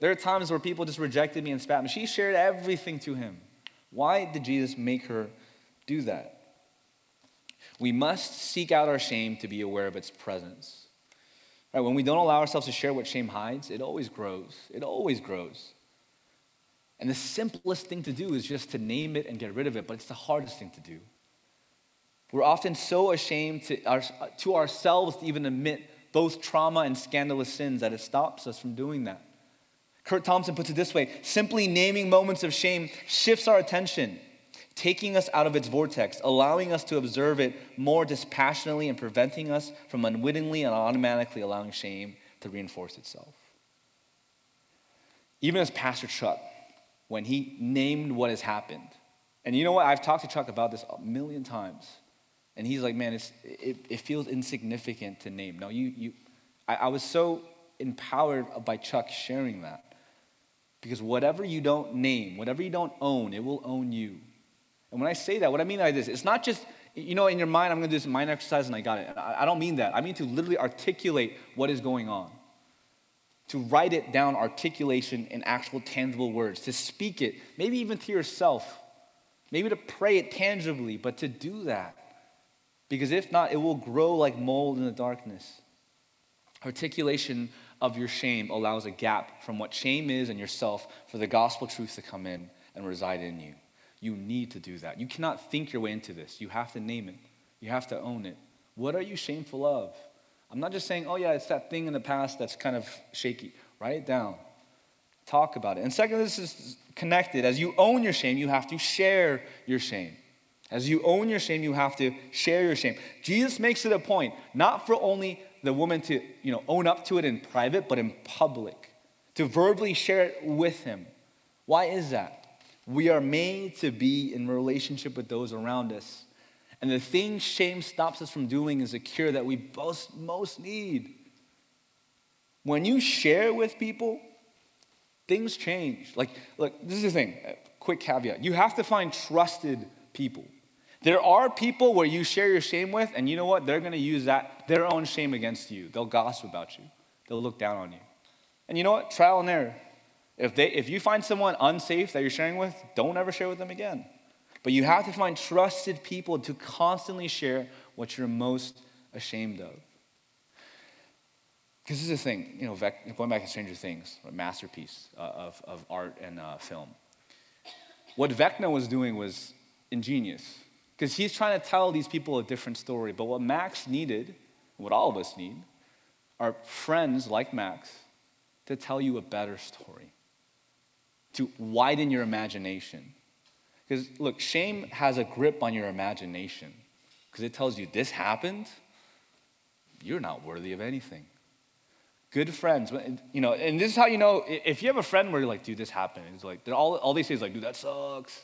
There 0.00 0.10
are 0.10 0.16
times 0.16 0.50
where 0.50 0.58
people 0.58 0.84
just 0.84 0.98
rejected 0.98 1.44
me 1.44 1.52
and 1.52 1.62
spat 1.62 1.80
me. 1.80 1.88
She 1.88 2.04
shared 2.04 2.34
everything 2.34 2.98
to 2.98 3.14
him. 3.14 3.40
Why 3.90 4.24
did 4.24 4.42
Jesus 4.42 4.76
make 4.76 5.04
her 5.04 5.28
do 5.86 6.02
that? 6.02 6.40
We 7.78 7.92
must 7.92 8.34
seek 8.34 8.72
out 8.72 8.88
our 8.88 8.98
shame 8.98 9.36
to 9.36 9.46
be 9.46 9.60
aware 9.60 9.86
of 9.86 9.94
its 9.94 10.10
presence. 10.10 10.88
Right, 11.72 11.82
when 11.82 11.94
we 11.94 12.02
don't 12.02 12.16
allow 12.16 12.40
ourselves 12.40 12.66
to 12.66 12.72
share 12.72 12.92
what 12.92 13.06
shame 13.06 13.28
hides, 13.28 13.70
it 13.70 13.80
always 13.80 14.08
grows. 14.08 14.56
It 14.74 14.82
always 14.82 15.20
grows. 15.20 15.72
And 16.98 17.08
the 17.08 17.14
simplest 17.14 17.86
thing 17.86 18.02
to 18.02 18.12
do 18.12 18.34
is 18.34 18.44
just 18.44 18.72
to 18.72 18.78
name 18.78 19.14
it 19.14 19.28
and 19.28 19.38
get 19.38 19.54
rid 19.54 19.68
of 19.68 19.76
it, 19.76 19.86
but 19.86 19.94
it's 19.94 20.06
the 20.06 20.14
hardest 20.14 20.58
thing 20.58 20.70
to 20.70 20.80
do. 20.80 20.98
We're 22.32 22.42
often 22.42 22.74
so 22.74 23.12
ashamed 23.12 23.62
to, 23.66 23.84
our, 23.84 24.02
to 24.38 24.56
ourselves 24.56 25.18
to 25.18 25.26
even 25.26 25.46
admit 25.46 25.88
both 26.16 26.40
trauma 26.40 26.80
and 26.80 26.96
scandalous 26.96 27.52
sins 27.52 27.82
that 27.82 27.92
it 27.92 28.00
stops 28.00 28.46
us 28.46 28.58
from 28.58 28.74
doing 28.74 29.04
that. 29.04 29.20
Curt 30.02 30.24
Thompson 30.24 30.54
puts 30.54 30.70
it 30.70 30.72
this 30.72 30.94
way 30.94 31.10
simply 31.20 31.68
naming 31.68 32.08
moments 32.08 32.42
of 32.42 32.54
shame 32.54 32.88
shifts 33.06 33.46
our 33.46 33.58
attention, 33.58 34.18
taking 34.74 35.14
us 35.14 35.28
out 35.34 35.46
of 35.46 35.54
its 35.54 35.68
vortex, 35.68 36.18
allowing 36.24 36.72
us 36.72 36.84
to 36.84 36.96
observe 36.96 37.38
it 37.38 37.52
more 37.76 38.06
dispassionately, 38.06 38.88
and 38.88 38.96
preventing 38.96 39.50
us 39.50 39.72
from 39.90 40.06
unwittingly 40.06 40.62
and 40.62 40.72
automatically 40.72 41.42
allowing 41.42 41.70
shame 41.70 42.16
to 42.40 42.48
reinforce 42.48 42.96
itself. 42.96 43.34
Even 45.42 45.60
as 45.60 45.70
Pastor 45.70 46.06
Chuck, 46.06 46.40
when 47.08 47.26
he 47.26 47.58
named 47.60 48.10
what 48.10 48.30
has 48.30 48.40
happened, 48.40 48.88
and 49.44 49.54
you 49.54 49.64
know 49.64 49.72
what? 49.72 49.84
I've 49.84 50.00
talked 50.00 50.22
to 50.22 50.30
Chuck 50.30 50.48
about 50.48 50.70
this 50.70 50.82
a 50.88 50.98
million 50.98 51.44
times. 51.44 51.86
And 52.56 52.66
he's 52.66 52.82
like, 52.82 52.94
man, 52.94 53.12
it, 53.12 53.76
it 53.88 54.00
feels 54.00 54.26
insignificant 54.26 55.20
to 55.20 55.30
name. 55.30 55.58
No, 55.58 55.68
you, 55.68 55.92
you 55.96 56.12
I, 56.66 56.76
I 56.76 56.88
was 56.88 57.02
so 57.02 57.42
empowered 57.78 58.46
by 58.64 58.76
Chuck 58.76 59.08
sharing 59.08 59.62
that. 59.62 59.82
Because 60.80 61.02
whatever 61.02 61.44
you 61.44 61.60
don't 61.60 61.96
name, 61.96 62.36
whatever 62.36 62.62
you 62.62 62.70
don't 62.70 62.92
own, 63.00 63.32
it 63.34 63.44
will 63.44 63.60
own 63.64 63.92
you. 63.92 64.18
And 64.90 65.00
when 65.00 65.10
I 65.10 65.14
say 65.14 65.38
that, 65.38 65.50
what 65.50 65.60
I 65.60 65.64
mean 65.64 65.80
by 65.80 65.90
this, 65.90 66.06
it's 66.08 66.24
not 66.24 66.42
just, 66.42 66.64
you 66.94 67.14
know, 67.14 67.26
in 67.26 67.38
your 67.38 67.46
mind, 67.46 67.72
I'm 67.72 67.78
going 67.78 67.90
to 67.90 67.94
do 67.94 67.98
this 67.98 68.06
mind 68.06 68.30
exercise 68.30 68.66
and 68.66 68.76
I 68.76 68.80
got 68.80 68.98
it. 68.98 69.12
I 69.16 69.44
don't 69.44 69.58
mean 69.58 69.76
that. 69.76 69.94
I 69.94 70.00
mean 70.00 70.14
to 70.14 70.24
literally 70.24 70.58
articulate 70.58 71.36
what 71.56 71.70
is 71.70 71.80
going 71.80 72.08
on. 72.08 72.30
To 73.48 73.58
write 73.58 73.92
it 73.92 74.12
down, 74.12 74.36
articulation 74.36 75.26
in 75.30 75.42
actual 75.44 75.80
tangible 75.80 76.32
words. 76.32 76.60
To 76.62 76.72
speak 76.72 77.20
it, 77.20 77.34
maybe 77.58 77.78
even 77.78 77.98
to 77.98 78.12
yourself 78.12 78.78
Maybe 79.52 79.68
to 79.68 79.76
pray 79.76 80.18
it 80.18 80.30
tangibly, 80.32 80.96
but 80.96 81.18
to 81.18 81.28
do 81.28 81.64
that. 81.64 81.96
Because 82.88 83.10
if 83.10 83.32
not, 83.32 83.52
it 83.52 83.56
will 83.56 83.74
grow 83.74 84.14
like 84.14 84.38
mold 84.38 84.78
in 84.78 84.84
the 84.84 84.92
darkness. 84.92 85.60
Articulation 86.64 87.50
of 87.80 87.98
your 87.98 88.08
shame 88.08 88.50
allows 88.50 88.86
a 88.86 88.90
gap 88.90 89.42
from 89.42 89.58
what 89.58 89.74
shame 89.74 90.08
is 90.08 90.28
and 90.28 90.38
yourself 90.38 90.86
for 91.08 91.18
the 91.18 91.26
gospel 91.26 91.66
truth 91.66 91.94
to 91.96 92.02
come 92.02 92.26
in 92.26 92.48
and 92.74 92.86
reside 92.86 93.20
in 93.20 93.40
you. 93.40 93.54
You 94.00 94.16
need 94.16 94.52
to 94.52 94.60
do 94.60 94.78
that. 94.78 95.00
You 95.00 95.06
cannot 95.06 95.50
think 95.50 95.72
your 95.72 95.82
way 95.82 95.92
into 95.92 96.12
this. 96.12 96.40
You 96.40 96.48
have 96.48 96.72
to 96.72 96.80
name 96.80 97.08
it, 97.08 97.16
you 97.60 97.70
have 97.70 97.86
to 97.88 98.00
own 98.00 98.26
it. 98.26 98.36
What 98.74 98.94
are 98.94 99.02
you 99.02 99.16
shameful 99.16 99.64
of? 99.66 99.94
I'm 100.50 100.60
not 100.60 100.70
just 100.70 100.86
saying, 100.86 101.06
oh, 101.06 101.16
yeah, 101.16 101.32
it's 101.32 101.46
that 101.46 101.70
thing 101.70 101.86
in 101.86 101.92
the 101.92 102.00
past 102.00 102.38
that's 102.38 102.54
kind 102.54 102.76
of 102.76 102.88
shaky. 103.12 103.52
Write 103.80 103.96
it 103.96 104.06
down. 104.06 104.36
Talk 105.24 105.56
about 105.56 105.76
it. 105.76 105.80
And 105.80 105.92
second, 105.92 106.18
this 106.18 106.38
is 106.38 106.76
connected. 106.94 107.44
As 107.44 107.58
you 107.58 107.74
own 107.76 108.04
your 108.04 108.12
shame, 108.12 108.36
you 108.36 108.48
have 108.48 108.68
to 108.68 108.78
share 108.78 109.42
your 109.66 109.80
shame. 109.80 110.16
As 110.70 110.88
you 110.88 111.02
own 111.04 111.28
your 111.28 111.38
shame, 111.38 111.62
you 111.62 111.72
have 111.74 111.96
to 111.96 112.12
share 112.32 112.64
your 112.64 112.76
shame. 112.76 112.96
Jesus 113.22 113.60
makes 113.60 113.84
it 113.84 113.92
a 113.92 113.98
point, 113.98 114.34
not 114.52 114.86
for 114.86 115.00
only 115.00 115.40
the 115.62 115.72
woman 115.72 116.00
to 116.02 116.20
you 116.42 116.52
know, 116.52 116.62
own 116.68 116.86
up 116.86 117.04
to 117.06 117.18
it 117.18 117.24
in 117.24 117.40
private, 117.40 117.88
but 117.88 117.98
in 117.98 118.14
public, 118.24 118.90
to 119.34 119.46
verbally 119.46 119.94
share 119.94 120.24
it 120.24 120.38
with 120.42 120.80
him. 120.80 121.06
Why 121.66 121.86
is 121.86 122.10
that? 122.10 122.60
We 122.86 123.08
are 123.08 123.20
made 123.20 123.76
to 123.78 123.90
be 123.90 124.34
in 124.34 124.48
relationship 124.48 125.16
with 125.16 125.28
those 125.28 125.52
around 125.52 125.92
us. 125.92 126.24
And 126.80 126.90
the 126.90 127.00
thing 127.00 127.38
shame 127.38 127.82
stops 127.82 128.20
us 128.22 128.30
from 128.30 128.46
doing 128.46 128.80
is 128.80 128.94
a 128.94 128.98
cure 128.98 129.32
that 129.32 129.46
we 129.46 129.56
both 129.56 130.14
most 130.14 130.60
need. 130.60 131.14
When 132.64 132.84
you 132.84 133.00
share 133.00 133.54
with 133.54 133.78
people, 133.78 134.20
Things 135.28 135.56
change. 135.56 136.12
Like, 136.14 136.30
look, 136.56 136.74
this 136.82 136.98
is 136.98 137.02
the 137.02 137.10
thing, 137.10 137.36
quick 137.80 138.00
caveat. 138.00 138.44
You 138.44 138.52
have 138.52 138.76
to 138.76 138.84
find 138.84 139.12
trusted 139.12 139.86
people. 140.12 140.44
There 141.06 141.22
are 141.22 141.48
people 141.48 141.94
where 141.94 142.04
you 142.04 142.24
share 142.24 142.48
your 142.48 142.60
shame 142.60 142.90
with, 142.90 143.12
and 143.14 143.28
you 143.28 143.36
know 143.36 143.46
what? 143.46 143.64
They're 143.64 143.78
gonna 143.78 143.96
use 143.96 144.24
that, 144.24 144.64
their 144.66 144.92
own 144.92 145.04
shame 145.04 145.34
against 145.34 145.70
you. 145.70 145.88
They'll 145.88 146.04
gossip 146.04 146.50
about 146.50 146.76
you, 146.76 146.84
they'll 147.28 147.40
look 147.40 147.60
down 147.60 147.76
on 147.76 147.92
you. 147.92 148.00
And 148.68 148.76
you 148.76 148.82
know 148.82 148.90
what? 148.90 149.12
Trial 149.12 149.38
and 149.38 149.48
error. 149.48 149.76
If, 150.36 150.56
they, 150.56 150.66
if 150.66 150.88
you 150.88 150.98
find 150.98 151.24
someone 151.24 151.54
unsafe 151.60 152.12
that 152.12 152.22
you're 152.22 152.28
sharing 152.28 152.56
with, 152.56 152.74
don't 152.96 153.16
ever 153.16 153.30
share 153.30 153.48
with 153.48 153.58
them 153.58 153.70
again. 153.70 154.04
But 154.64 154.72
you 154.72 154.82
have 154.82 155.04
to 155.04 155.12
find 155.12 155.36
trusted 155.36 156.02
people 156.02 156.40
to 156.40 156.54
constantly 156.54 157.28
share 157.28 157.68
what 157.94 158.18
you're 158.18 158.26
most 158.26 158.80
ashamed 159.14 159.60
of. 159.60 159.74
Because 161.84 162.00
this 162.00 162.02
is 162.02 162.08
the 162.08 162.16
thing, 162.16 162.58
you 162.58 162.66
know, 162.66 162.74
going 163.16 163.30
back 163.30 163.42
to 163.42 163.48
Stranger 163.48 163.76
Things, 163.76 164.18
a 164.26 164.32
masterpiece 164.32 165.08
uh, 165.16 165.20
of, 165.20 165.62
of 165.68 165.84
art 165.88 166.16
and 166.20 166.40
uh, 166.40 166.56
film. 166.56 166.88
What 168.16 168.32
Vecna 168.32 168.68
was 168.68 168.88
doing 168.88 169.14
was 169.14 169.52
ingenious. 169.92 170.65
Because 170.96 171.14
he's 171.14 171.32
trying 171.32 171.60
to 171.60 171.66
tell 171.66 171.92
these 171.92 172.08
people 172.08 172.38
a 172.38 172.42
different 172.42 172.78
story. 172.78 173.12
But 173.12 173.24
what 173.24 173.42
Max 173.42 173.86
needed, 173.86 174.34
what 174.78 174.92
all 174.92 175.10
of 175.10 175.16
us 175.16 175.36
need, 175.36 175.62
are 176.40 176.54
friends 176.64 177.28
like 177.28 177.52
Max 177.52 177.90
to 178.66 178.76
tell 178.76 179.00
you 179.00 179.18
a 179.18 179.22
better 179.22 179.58
story, 179.58 180.12
to 181.34 181.50
widen 181.58 182.10
your 182.10 182.22
imagination. 182.22 183.14
Because, 183.86 184.08
look, 184.18 184.40
shame 184.40 184.84
has 184.84 185.18
a 185.18 185.24
grip 185.24 185.62
on 185.62 185.74
your 185.74 185.88
imagination 185.88 186.72
because 187.30 187.44
it 187.44 187.52
tells 187.52 187.78
you 187.78 187.86
this 187.92 188.10
happened, 188.10 188.66
you're 190.02 190.20
not 190.20 190.44
worthy 190.44 190.72
of 190.72 190.80
anything. 190.80 191.26
Good 192.30 192.52
friends, 192.52 192.92
you 193.32 193.40
know, 193.40 193.52
and 193.52 193.78
this 193.78 193.92
is 193.92 193.96
how 193.96 194.06
you 194.06 194.18
know 194.18 194.42
if 194.46 194.82
you 194.82 194.88
have 194.88 194.96
a 194.96 195.02
friend 195.02 195.30
where 195.30 195.40
you're 195.40 195.48
like, 195.48 195.62
dude, 195.62 195.78
this 195.78 195.90
happened. 195.90 196.26
It's 196.34 196.44
like, 196.44 196.66
all, 196.68 196.96
all 196.96 197.14
they 197.14 197.22
say 197.22 197.34
is 197.34 197.42
like, 197.42 197.52
dude, 197.52 197.62
that 197.62 197.76
sucks. 197.76 198.40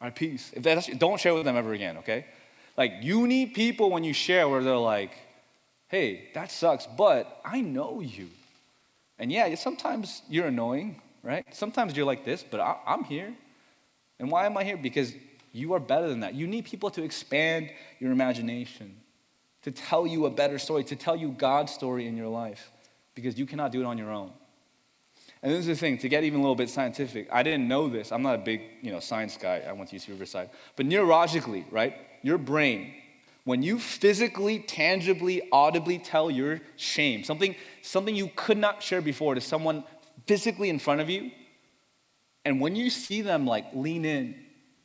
Right, 0.00 0.14
peace. 0.14 0.52
If 0.54 0.62
that's, 0.62 0.86
don't 0.88 1.20
share 1.20 1.34
with 1.34 1.44
them 1.44 1.56
ever 1.56 1.72
again, 1.72 1.98
okay? 1.98 2.26
Like, 2.76 2.94
you 3.00 3.26
need 3.26 3.54
people 3.54 3.90
when 3.90 4.04
you 4.04 4.12
share 4.12 4.48
where 4.48 4.62
they're 4.62 4.76
like, 4.76 5.12
hey, 5.88 6.28
that 6.34 6.50
sucks, 6.50 6.86
but 6.86 7.40
I 7.44 7.60
know 7.60 8.00
you. 8.00 8.28
And 9.18 9.30
yeah, 9.30 9.54
sometimes 9.54 10.22
you're 10.28 10.46
annoying, 10.46 11.00
right? 11.22 11.46
Sometimes 11.54 11.96
you're 11.96 12.06
like 12.06 12.24
this, 12.24 12.44
but 12.48 12.60
I, 12.60 12.76
I'm 12.86 13.04
here. 13.04 13.32
And 14.18 14.30
why 14.30 14.46
am 14.46 14.56
I 14.56 14.64
here? 14.64 14.76
Because 14.76 15.14
you 15.52 15.72
are 15.74 15.80
better 15.80 16.08
than 16.08 16.20
that. 16.20 16.34
You 16.34 16.46
need 16.46 16.64
people 16.64 16.90
to 16.90 17.02
expand 17.02 17.70
your 18.00 18.10
imagination, 18.10 18.96
to 19.62 19.70
tell 19.70 20.06
you 20.06 20.26
a 20.26 20.30
better 20.30 20.58
story, 20.58 20.84
to 20.84 20.96
tell 20.96 21.16
you 21.16 21.30
God's 21.30 21.72
story 21.72 22.06
in 22.08 22.16
your 22.16 22.28
life 22.28 22.70
because 23.14 23.38
you 23.38 23.46
cannot 23.46 23.70
do 23.72 23.80
it 23.80 23.84
on 23.84 23.96
your 23.96 24.10
own. 24.10 24.32
And 25.44 25.52
this 25.52 25.60
is 25.60 25.66
the 25.66 25.76
thing, 25.76 25.98
to 25.98 26.08
get 26.08 26.24
even 26.24 26.40
a 26.40 26.42
little 26.42 26.54
bit 26.54 26.70
scientific, 26.70 27.28
I 27.30 27.42
didn't 27.42 27.68
know 27.68 27.86
this. 27.86 28.12
I'm 28.12 28.22
not 28.22 28.34
a 28.34 28.38
big, 28.38 28.62
you 28.80 28.90
know, 28.90 28.98
science 28.98 29.36
guy. 29.36 29.62
I 29.68 29.72
went 29.72 29.90
to 29.90 29.96
UC 29.96 30.08
Riverside. 30.08 30.48
But 30.74 30.86
neurologically, 30.86 31.66
right? 31.70 31.98
Your 32.22 32.38
brain, 32.38 32.94
when 33.44 33.62
you 33.62 33.78
physically, 33.78 34.60
tangibly, 34.60 35.42
audibly 35.52 35.98
tell 35.98 36.30
your 36.30 36.62
shame, 36.76 37.24
something, 37.24 37.54
something 37.82 38.16
you 38.16 38.30
could 38.34 38.56
not 38.56 38.82
share 38.82 39.02
before 39.02 39.34
to 39.34 39.40
someone 39.42 39.84
physically 40.26 40.70
in 40.70 40.78
front 40.78 41.02
of 41.02 41.10
you, 41.10 41.30
and 42.46 42.58
when 42.58 42.74
you 42.74 42.88
see 42.88 43.20
them 43.20 43.46
like 43.46 43.66
lean 43.74 44.06
in, 44.06 44.34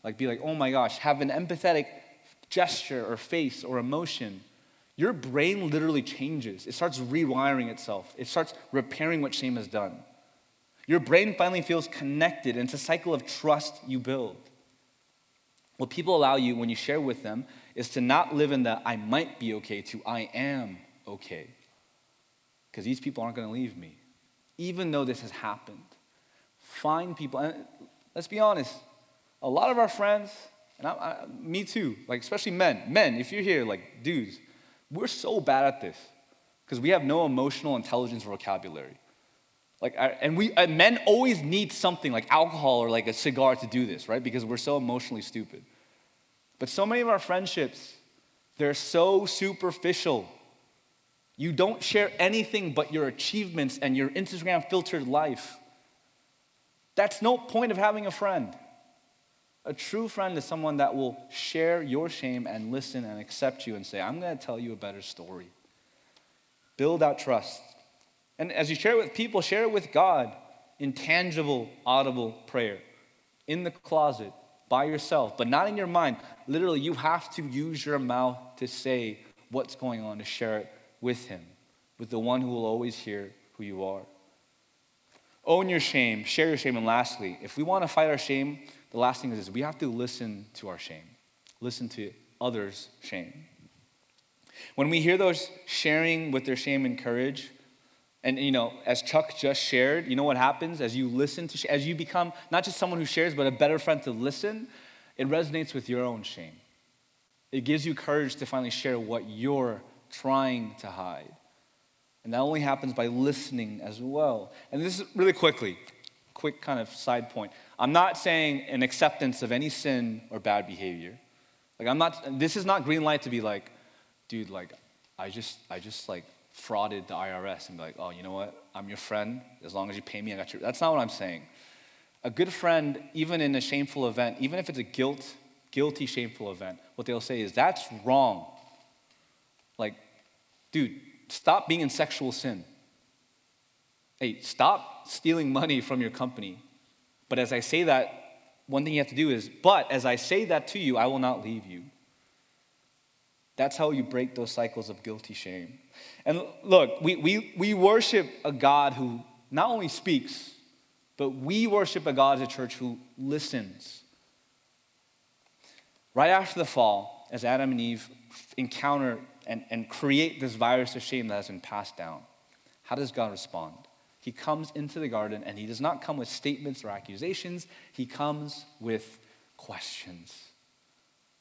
like 0.04 0.18
be 0.18 0.28
like, 0.28 0.42
oh 0.44 0.56
my 0.56 0.72
gosh, 0.72 0.98
have 0.98 1.22
an 1.22 1.30
empathetic 1.30 1.86
gesture 2.50 3.06
or 3.06 3.16
face 3.16 3.64
or 3.64 3.78
emotion, 3.78 4.42
your 4.98 5.14
brain 5.14 5.70
literally 5.70 6.02
changes. 6.02 6.68
It 6.68 6.74
starts 6.74 7.00
rewiring 7.00 7.70
itself, 7.70 8.14
it 8.18 8.28
starts 8.28 8.54
repairing 8.74 9.22
what 9.22 9.34
shame 9.34 9.56
has 9.56 9.70
done. 9.70 10.04
Your 10.90 11.00
brain 11.00 11.36
finally 11.38 11.62
feels 11.62 11.88
connected, 11.88 12.58
and 12.58 12.64
it's 12.64 12.74
a 12.74 12.80
cycle 12.80 13.14
of 13.14 13.24
trust 13.24 13.76
you 13.86 14.00
build. 14.00 14.38
What 15.78 15.92
people 15.92 16.16
allow 16.16 16.36
you 16.36 16.56
when 16.56 16.68
you 16.68 16.76
share 16.76 17.00
with 17.00 17.22
them 17.22 17.46
is 17.76 17.90
to 17.90 18.02
not 18.02 18.34
live 18.34 18.52
in 18.52 18.64
the 18.64 18.82
I 18.84 18.96
might 18.96 19.40
be 19.40 19.54
okay 19.54 19.84
to 19.84 20.02
I 20.04 20.32
am 20.34 20.80
okay. 21.08 21.52
Because 22.72 22.86
these 22.86 23.00
people 23.00 23.24
aren't 23.24 23.36
going 23.36 23.48
to 23.48 23.54
leave 23.54 23.78
me, 23.78 23.98
even 24.58 24.90
though 24.90 25.06
this 25.06 25.22
has 25.22 25.30
happened. 25.30 25.78
Find 26.58 27.16
people, 27.16 27.40
and 27.40 27.66
let's 28.16 28.28
be 28.28 28.40
honest, 28.40 28.74
a 29.44 29.50
lot 29.50 29.70
of 29.70 29.78
our 29.78 29.90
friends, 29.90 30.32
and 30.80 30.88
I, 30.88 30.92
I, 30.92 31.26
me 31.40 31.66
too, 31.66 31.98
like 32.08 32.22
especially 32.22 32.54
men, 32.54 32.82
men, 32.88 33.14
if 33.14 33.32
you're 33.32 33.44
here, 33.44 33.64
like 33.64 34.02
dudes, 34.02 34.40
we're 34.90 35.06
so 35.06 35.40
bad 35.40 35.66
at 35.66 35.82
this 35.82 35.98
because 36.66 36.80
we 36.80 36.90
have 36.90 37.04
no 37.04 37.28
emotional 37.28 37.76
intelligence 37.76 38.24
vocabulary. 38.24 38.99
Like, 39.82 39.96
and 39.98 40.36
we 40.36 40.52
and 40.54 40.78
men 40.78 41.00
always 41.06 41.42
need 41.42 41.72
something 41.72 42.12
like 42.12 42.30
alcohol 42.30 42.80
or 42.80 42.90
like 42.90 43.08
a 43.08 43.14
cigar 43.14 43.56
to 43.56 43.68
do 43.68 43.86
this, 43.86 44.10
right? 44.10 44.22
Because 44.22 44.44
we're 44.44 44.58
so 44.58 44.76
emotionally 44.78 45.22
stupid. 45.22 45.64
But 46.60 46.68
so 46.68 46.86
many 46.86 47.02
of 47.02 47.08
our 47.08 47.20
friendships, 47.20 47.94
they're 48.58 48.74
so 48.74 49.26
superficial. 49.26 50.28
You 51.38 51.54
don't 51.54 51.82
share 51.82 52.12
anything 52.20 52.74
but 52.74 52.92
your 52.92 53.08
achievements 53.08 53.80
and 53.82 53.96
your 53.96 54.10
Instagram 54.10 54.70
filtered 54.70 55.08
life. 55.08 55.56
That's 56.96 57.22
no 57.22 57.38
point 57.38 57.72
of 57.72 57.78
having 57.78 58.06
a 58.06 58.12
friend. 58.12 58.54
A 59.64 59.74
true 59.74 60.10
friend 60.10 60.38
is 60.38 60.44
someone 60.44 60.78
that 60.78 60.96
will 60.96 61.18
share 61.30 61.82
your 61.82 62.10
shame 62.10 62.46
and 62.46 62.74
listen 62.74 63.06
and 63.06 63.22
accept 63.22 63.66
you 63.66 63.76
and 63.76 63.86
say, 63.86 64.02
I'm 64.02 64.20
going 64.20 64.38
to 64.38 64.46
tell 64.46 64.60
you 64.60 64.74
a 64.74 64.76
better 64.76 65.02
story. 65.02 65.48
Build 66.76 67.02
out 67.02 67.20
trust. 67.20 67.62
And 68.40 68.52
as 68.54 68.70
you 68.70 68.76
share 68.76 68.94
it 68.94 68.98
with 68.98 69.14
people, 69.14 69.42
share 69.42 69.64
it 69.64 69.72
with 69.72 69.92
God 69.92 70.34
in 70.80 70.94
tangible, 70.94 71.70
audible 71.86 72.32
prayer, 72.48 72.80
in 73.48 73.64
the 73.64 73.72
closet, 73.72 74.32
by 74.70 74.86
yourself, 74.86 75.36
but 75.36 75.48
not 75.48 75.68
in 75.68 75.76
your 75.76 75.88
mind. 75.88 76.18
Literally, 76.48 76.80
you 76.80 76.94
have 76.94 77.30
to 77.36 77.44
use 77.44 77.86
your 77.86 78.00
mouth 78.00 78.38
to 78.58 78.68
say 78.68 79.20
what's 79.52 79.76
going 79.76 80.02
on, 80.02 80.20
to 80.20 80.24
share 80.24 80.60
it 80.60 80.72
with 81.02 81.26
Him, 81.26 81.42
with 81.98 82.10
the 82.10 82.20
one 82.20 82.40
who 82.40 82.48
will 82.48 82.66
always 82.66 82.96
hear 82.96 83.32
who 83.58 83.64
you 83.64 83.84
are. 83.84 84.04
Own 85.44 85.68
your 85.68 85.80
shame, 85.80 86.24
share 86.24 86.48
your 86.48 86.58
shame, 86.58 86.78
and 86.78 86.86
lastly, 86.86 87.40
if 87.42 87.58
we 87.58 87.64
want 87.64 87.84
to 87.84 87.88
fight 87.88 88.10
our 88.10 88.18
shame, 88.18 88.60
the 88.92 89.00
last 89.00 89.22
thing 89.22 89.32
is 89.32 89.50
we 89.50 89.62
have 89.62 89.80
to 89.80 89.88
listen 89.88 90.46
to 90.54 90.70
our 90.70 90.78
shame, 90.78 91.16
listen 91.60 91.90
to 91.90 92.14
others' 92.40 92.90
shame. 93.02 93.34
When 94.76 94.90
we 94.90 95.02
hear 95.02 95.18
those 95.18 95.50
sharing 95.66 96.32
with 96.32 96.46
their 96.46 96.56
shame 96.56 96.86
and 96.86 96.98
courage, 97.00 97.50
and 98.24 98.38
you 98.38 98.52
know, 98.52 98.74
as 98.86 99.02
Chuck 99.02 99.38
just 99.38 99.62
shared, 99.62 100.08
you 100.08 100.16
know 100.16 100.24
what 100.24 100.38
happens 100.38 100.82
as 100.82 100.96
you 100.96 101.08
listen 101.08 101.48
to, 101.48 101.72
as 101.72 101.88
you 101.88 101.96
become 101.96 102.34
not 102.52 102.64
just 102.64 102.78
someone 102.78 103.00
who 103.00 103.06
shares, 103.06 103.34
but 103.34 103.48
a 103.48 103.52
better 103.52 103.80
friend 103.80 104.04
to 104.04 104.12
listen, 104.12 104.68
it 105.18 105.28
resonates 105.30 105.74
with 105.74 105.88
your 105.88 106.04
own 106.04 106.24
shame. 106.24 106.54
It 107.52 107.62
gives 107.62 107.86
you 107.86 107.96
courage 107.96 108.36
to 108.36 108.46
finally 108.46 108.70
share 108.70 109.00
what 109.00 109.28
you're 109.30 109.82
trying 110.12 110.76
to 110.80 110.88
hide. 110.88 111.32
And 112.24 112.34
that 112.34 112.40
only 112.40 112.60
happens 112.60 112.94
by 112.94 113.08
listening 113.08 113.82
as 113.82 114.02
well. 114.02 114.52
And 114.72 114.82
this 114.82 115.00
is 115.00 115.06
really 115.16 115.34
quickly, 115.34 115.78
quick 116.34 116.62
kind 116.62 116.80
of 116.80 116.90
side 116.90 117.30
point. 117.30 117.52
I'm 117.80 117.94
not 117.94 118.18
saying 118.18 118.62
an 118.64 118.84
acceptance 118.84 119.42
of 119.42 119.52
any 119.52 119.70
sin 119.70 120.22
or 120.30 120.40
bad 120.40 120.68
behavior. 120.68 121.18
Like 121.80 121.88
I'm 121.88 121.98
not 121.98 122.38
this 122.38 122.58
is 122.58 122.66
not 122.66 122.84
green 122.84 123.04
light 123.04 123.22
to 123.22 123.30
be 123.30 123.40
like, 123.40 123.72
dude, 124.28 124.50
like 124.50 124.74
I 125.18 125.30
just 125.30 125.58
I 125.70 125.80
just 125.80 126.10
like 126.10 126.26
frauded 126.56 127.08
the 127.08 127.14
IRS 127.14 127.70
and 127.70 127.78
be 127.78 127.84
like, 127.84 127.96
oh, 128.00 128.10
you 128.10 128.24
know 128.24 128.32
what? 128.32 128.66
I'm 128.74 128.88
your 128.88 128.98
friend. 128.98 129.42
As 129.64 129.74
long 129.74 129.90
as 129.90 129.96
you 129.96 130.02
pay 130.02 130.22
me, 130.22 130.34
I 130.34 130.38
got 130.38 130.54
you. 130.54 130.60
That's 130.60 130.82
not 130.82 130.92
what 130.92 131.02
I'm 131.02 131.10
saying. 131.10 131.44
A 132.24 132.30
good 132.30 132.52
friend, 132.52 133.02
even 133.14 133.42
in 133.42 133.56
a 133.56 133.62
shameful 133.62 134.08
event, 134.08 134.38
even 134.40 134.60
if 134.60 134.70
it's 134.70 134.78
a 134.78 134.84
guilt, 134.84 135.36
guilty, 135.72 136.06
shameful 136.06 136.52
event, 136.52 136.80
what 136.96 137.06
they'll 137.08 137.22
say 137.22 137.42
is, 137.42 137.54
that's 137.54 137.86
wrong. 138.04 138.46
Like, 139.78 139.96
dude, 140.72 141.00
stop 141.30 141.68
being 141.68 141.82
in 141.82 141.90
sexual 141.90 142.32
sin. 142.32 142.66
Hey, 144.18 144.42
stop 144.42 145.08
stealing 145.08 145.54
money 145.54 145.80
from 145.80 146.02
your 146.02 146.10
company. 146.10 146.62
But 147.30 147.40
as 147.40 147.54
I 147.54 147.62
say 147.62 147.84
that, 147.84 148.20
one 148.68 148.84
thing 148.84 148.94
you 148.94 149.00
have 149.00 149.08
to 149.10 149.16
do 149.16 149.30
is, 149.30 149.50
but 149.50 149.90
as 149.92 150.06
I 150.06 150.18
say 150.18 150.46
that 150.46 150.68
to 150.70 150.80
you, 150.80 150.98
I 150.98 151.06
will 151.06 151.20
not 151.20 151.44
leave 151.44 151.66
you. 151.66 151.84
That's 153.60 153.76
how 153.76 153.92
you 153.92 154.04
break 154.04 154.36
those 154.36 154.52
cycles 154.52 154.90
of 154.90 155.04
guilty 155.04 155.34
shame. 155.34 155.80
And 156.26 156.42
look, 156.64 157.02
we, 157.02 157.18
we, 157.18 157.54
we 157.58 157.74
worship 157.74 158.26
a 158.46 158.54
God 158.54 158.94
who 158.94 159.22
not 159.52 159.70
only 159.70 159.90
speaks, 159.90 160.52
but 161.18 161.32
we 161.32 161.68
worship 161.68 162.08
a 162.08 162.14
God 162.14 162.38
as 162.38 162.42
a 162.44 162.48
church 162.48 162.76
who 162.76 162.98
listens. 163.18 164.04
Right 166.14 166.30
after 166.30 166.58
the 166.58 166.66
fall, 166.66 167.28
as 167.32 167.44
Adam 167.44 167.72
and 167.72 167.82
Eve 167.82 168.10
encounter 168.56 169.20
and, 169.46 169.66
and 169.70 169.90
create 169.90 170.40
this 170.40 170.56
virus 170.56 170.96
of 170.96 171.02
shame 171.02 171.28
that 171.28 171.36
has 171.36 171.48
been 171.48 171.60
passed 171.60 171.98
down, 171.98 172.22
how 172.84 172.96
does 172.96 173.12
God 173.12 173.30
respond? 173.30 173.76
He 174.22 174.32
comes 174.32 174.72
into 174.74 175.02
the 175.02 175.10
garden 175.10 175.44
and 175.44 175.60
he 175.60 175.66
does 175.66 175.82
not 175.82 176.02
come 176.02 176.16
with 176.16 176.30
statements 176.30 176.86
or 176.86 176.92
accusations, 176.92 177.68
he 177.92 178.06
comes 178.06 178.64
with 178.80 179.20
questions. 179.58 180.46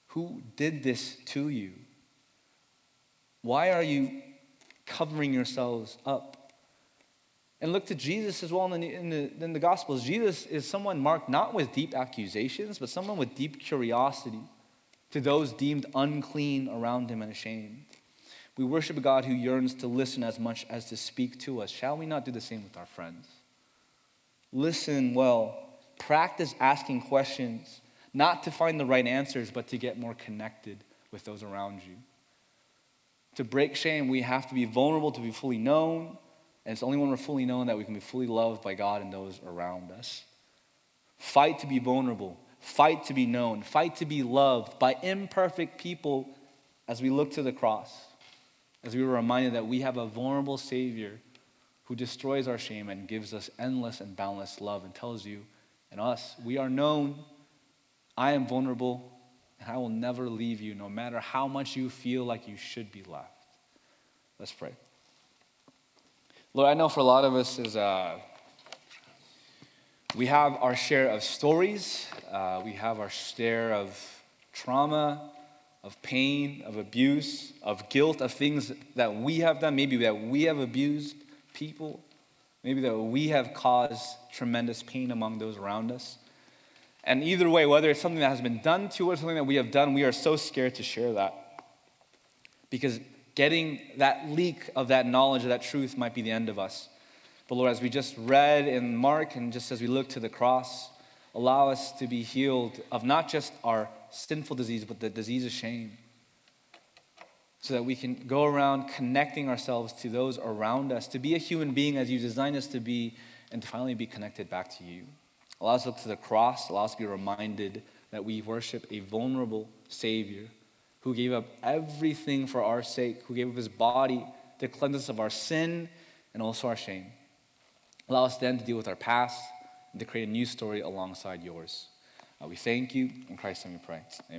Who 0.08 0.42
did 0.56 0.82
this 0.82 1.14
to 1.26 1.48
you? 1.48 1.74
Why 3.42 3.72
are 3.72 3.82
you 3.82 4.22
covering 4.86 5.32
yourselves 5.32 5.98
up? 6.04 6.52
And 7.60 7.72
look 7.72 7.86
to 7.86 7.94
Jesus 7.94 8.42
as 8.42 8.52
well 8.52 8.72
in 8.72 8.80
the, 8.80 8.94
in 8.94 9.10
the, 9.10 9.44
in 9.44 9.52
the 9.52 9.58
Gospels. 9.58 10.04
Jesus 10.04 10.46
is 10.46 10.68
someone 10.68 11.00
marked 11.00 11.28
not 11.28 11.54
with 11.54 11.72
deep 11.72 11.94
accusations, 11.94 12.78
but 12.78 12.88
someone 12.88 13.16
with 13.16 13.34
deep 13.34 13.60
curiosity 13.60 14.40
to 15.10 15.20
those 15.20 15.52
deemed 15.52 15.86
unclean 15.94 16.68
around 16.68 17.10
him 17.10 17.22
and 17.22 17.32
ashamed. 17.32 17.84
We 18.56 18.64
worship 18.64 18.96
a 18.96 19.00
God 19.00 19.24
who 19.24 19.32
yearns 19.32 19.74
to 19.74 19.86
listen 19.86 20.22
as 20.22 20.38
much 20.38 20.66
as 20.68 20.86
to 20.86 20.96
speak 20.96 21.38
to 21.40 21.62
us. 21.62 21.70
Shall 21.70 21.96
we 21.96 22.06
not 22.06 22.24
do 22.24 22.30
the 22.30 22.40
same 22.40 22.62
with 22.64 22.76
our 22.76 22.86
friends? 22.86 23.26
Listen 24.52 25.14
well. 25.14 25.64
Practice 25.98 26.54
asking 26.60 27.02
questions, 27.02 27.80
not 28.14 28.44
to 28.44 28.50
find 28.50 28.78
the 28.78 28.86
right 28.86 29.06
answers, 29.06 29.50
but 29.50 29.68
to 29.68 29.78
get 29.78 29.98
more 29.98 30.14
connected 30.14 30.78
with 31.10 31.24
those 31.24 31.42
around 31.42 31.82
you. 31.86 31.96
To 33.38 33.44
break 33.44 33.76
shame, 33.76 34.08
we 34.08 34.22
have 34.22 34.48
to 34.48 34.54
be 34.54 34.64
vulnerable 34.64 35.12
to 35.12 35.20
be 35.20 35.30
fully 35.30 35.58
known. 35.58 36.18
And 36.66 36.72
it's 36.72 36.82
only 36.82 36.98
when 36.98 37.08
we're 37.08 37.16
fully 37.16 37.46
known 37.46 37.68
that 37.68 37.78
we 37.78 37.84
can 37.84 37.94
be 37.94 38.00
fully 38.00 38.26
loved 38.26 38.62
by 38.62 38.74
God 38.74 39.00
and 39.00 39.12
those 39.12 39.40
around 39.46 39.92
us. 39.92 40.24
Fight 41.18 41.60
to 41.60 41.68
be 41.68 41.78
vulnerable. 41.78 42.36
Fight 42.58 43.04
to 43.04 43.14
be 43.14 43.26
known. 43.26 43.62
Fight 43.62 43.94
to 43.96 44.06
be 44.06 44.24
loved 44.24 44.80
by 44.80 44.96
imperfect 45.04 45.78
people 45.78 46.28
as 46.88 47.00
we 47.00 47.10
look 47.10 47.30
to 47.34 47.44
the 47.44 47.52
cross 47.52 47.94
as 48.82 48.96
we 48.96 49.04
were 49.04 49.14
reminded 49.14 49.54
that 49.54 49.68
we 49.68 49.82
have 49.82 49.98
a 49.98 50.06
vulnerable 50.06 50.58
Savior 50.58 51.20
who 51.84 51.94
destroys 51.94 52.48
our 52.48 52.58
shame 52.58 52.88
and 52.88 53.06
gives 53.06 53.32
us 53.32 53.50
endless 53.56 54.00
and 54.00 54.16
boundless 54.16 54.60
love 54.60 54.84
and 54.84 54.92
tells 54.92 55.24
you 55.24 55.46
and 55.92 56.00
us, 56.00 56.34
we 56.44 56.58
are 56.58 56.68
known, 56.68 57.14
I 58.16 58.32
am 58.32 58.48
vulnerable, 58.48 59.12
and 59.60 59.70
I 59.70 59.76
will 59.76 59.88
never 59.88 60.28
leave 60.28 60.60
you 60.60 60.74
no 60.74 60.88
matter 60.88 61.20
how 61.20 61.46
much 61.48 61.76
you 61.76 61.90
feel 61.90 62.24
like 62.24 62.48
you 62.48 62.56
should 62.56 62.92
be 62.92 63.02
left. 63.02 63.32
Let's 64.38 64.52
pray. 64.52 64.72
Lord, 66.54 66.68
I 66.68 66.74
know 66.74 66.88
for 66.88 67.00
a 67.00 67.04
lot 67.04 67.24
of 67.24 67.34
us 67.34 67.58
is 67.58 67.76
uh, 67.76 68.18
we 70.16 70.26
have 70.26 70.54
our 70.60 70.74
share 70.74 71.10
of 71.10 71.22
stories, 71.22 72.06
uh, 72.30 72.62
we 72.64 72.72
have 72.72 73.00
our 73.00 73.10
share 73.10 73.72
of 73.72 74.22
trauma, 74.52 75.30
of 75.84 76.00
pain, 76.02 76.62
of 76.66 76.76
abuse, 76.76 77.52
of 77.62 77.88
guilt, 77.88 78.20
of 78.20 78.32
things 78.32 78.72
that 78.96 79.14
we 79.14 79.38
have 79.40 79.60
done, 79.60 79.76
maybe 79.76 79.96
that 79.98 80.20
we 80.20 80.42
have 80.44 80.58
abused 80.58 81.16
people, 81.52 82.00
maybe 82.64 82.80
that 82.80 82.96
we 82.96 83.28
have 83.28 83.54
caused 83.54 84.16
tremendous 84.32 84.82
pain 84.82 85.10
among 85.10 85.38
those 85.38 85.56
around 85.56 85.92
us. 85.92 86.18
And 87.08 87.24
either 87.24 87.48
way, 87.48 87.64
whether 87.64 87.88
it's 87.88 88.02
something 88.02 88.20
that 88.20 88.28
has 88.28 88.42
been 88.42 88.60
done 88.60 88.90
to 88.90 89.12
us, 89.12 89.20
something 89.20 89.36
that 89.36 89.44
we 89.44 89.54
have 89.54 89.70
done, 89.70 89.94
we 89.94 90.04
are 90.04 90.12
so 90.12 90.36
scared 90.36 90.74
to 90.74 90.82
share 90.82 91.14
that. 91.14 91.64
Because 92.68 93.00
getting 93.34 93.80
that 93.96 94.28
leak 94.28 94.68
of 94.76 94.88
that 94.88 95.06
knowledge, 95.06 95.42
of 95.42 95.48
that 95.48 95.62
truth, 95.62 95.96
might 95.96 96.12
be 96.12 96.20
the 96.20 96.30
end 96.30 96.50
of 96.50 96.58
us. 96.58 96.90
But 97.48 97.54
Lord, 97.54 97.70
as 97.70 97.80
we 97.80 97.88
just 97.88 98.14
read 98.18 98.68
in 98.68 98.94
Mark, 98.94 99.36
and 99.36 99.54
just 99.54 99.72
as 99.72 99.80
we 99.80 99.86
look 99.86 100.10
to 100.10 100.20
the 100.20 100.28
cross, 100.28 100.90
allow 101.34 101.70
us 101.70 101.92
to 101.92 102.06
be 102.06 102.22
healed 102.22 102.78
of 102.92 103.04
not 103.04 103.26
just 103.30 103.54
our 103.64 103.88
sinful 104.10 104.56
disease, 104.56 104.84
but 104.84 105.00
the 105.00 105.08
disease 105.08 105.46
of 105.46 105.50
shame. 105.50 105.96
So 107.60 107.72
that 107.72 107.84
we 107.84 107.96
can 107.96 108.26
go 108.26 108.44
around 108.44 108.88
connecting 108.88 109.48
ourselves 109.48 109.94
to 110.02 110.10
those 110.10 110.36
around 110.36 110.92
us, 110.92 111.06
to 111.08 111.18
be 111.18 111.34
a 111.34 111.38
human 111.38 111.72
being 111.72 111.96
as 111.96 112.10
you 112.10 112.18
designed 112.18 112.54
us 112.54 112.66
to 112.66 112.80
be, 112.80 113.16
and 113.50 113.62
to 113.62 113.68
finally 113.68 113.94
be 113.94 114.06
connected 114.06 114.50
back 114.50 114.76
to 114.76 114.84
you. 114.84 115.06
Allow 115.60 115.74
us 115.74 115.82
to 115.82 115.90
look 115.90 115.98
to 116.02 116.08
the 116.08 116.16
cross, 116.16 116.70
allow 116.70 116.84
us 116.84 116.92
to 116.92 116.98
be 116.98 117.06
reminded 117.06 117.82
that 118.10 118.24
we 118.24 118.42
worship 118.42 118.86
a 118.90 119.00
vulnerable 119.00 119.68
Savior 119.88 120.46
who 121.00 121.14
gave 121.14 121.32
up 121.32 121.46
everything 121.62 122.46
for 122.46 122.62
our 122.62 122.82
sake, 122.82 123.22
who 123.26 123.34
gave 123.34 123.48
up 123.48 123.56
his 123.56 123.68
body 123.68 124.24
to 124.58 124.68
cleanse 124.68 124.96
us 124.96 125.08
of 125.08 125.20
our 125.20 125.30
sin 125.30 125.88
and 126.34 126.42
also 126.42 126.68
our 126.68 126.76
shame. 126.76 127.06
Allow 128.08 128.24
us 128.24 128.38
then 128.38 128.58
to 128.58 128.64
deal 128.64 128.76
with 128.76 128.88
our 128.88 128.96
past 128.96 129.42
and 129.92 130.00
to 130.00 130.06
create 130.06 130.28
a 130.28 130.30
new 130.30 130.46
story 130.46 130.80
alongside 130.80 131.42
yours. 131.42 131.88
Uh, 132.42 132.46
we 132.48 132.56
thank 132.56 132.94
you. 132.94 133.10
In 133.28 133.36
Christ's 133.36 133.64
name 133.64 133.74
we 133.74 133.80
pray. 133.84 134.02
Amen. 134.30 134.36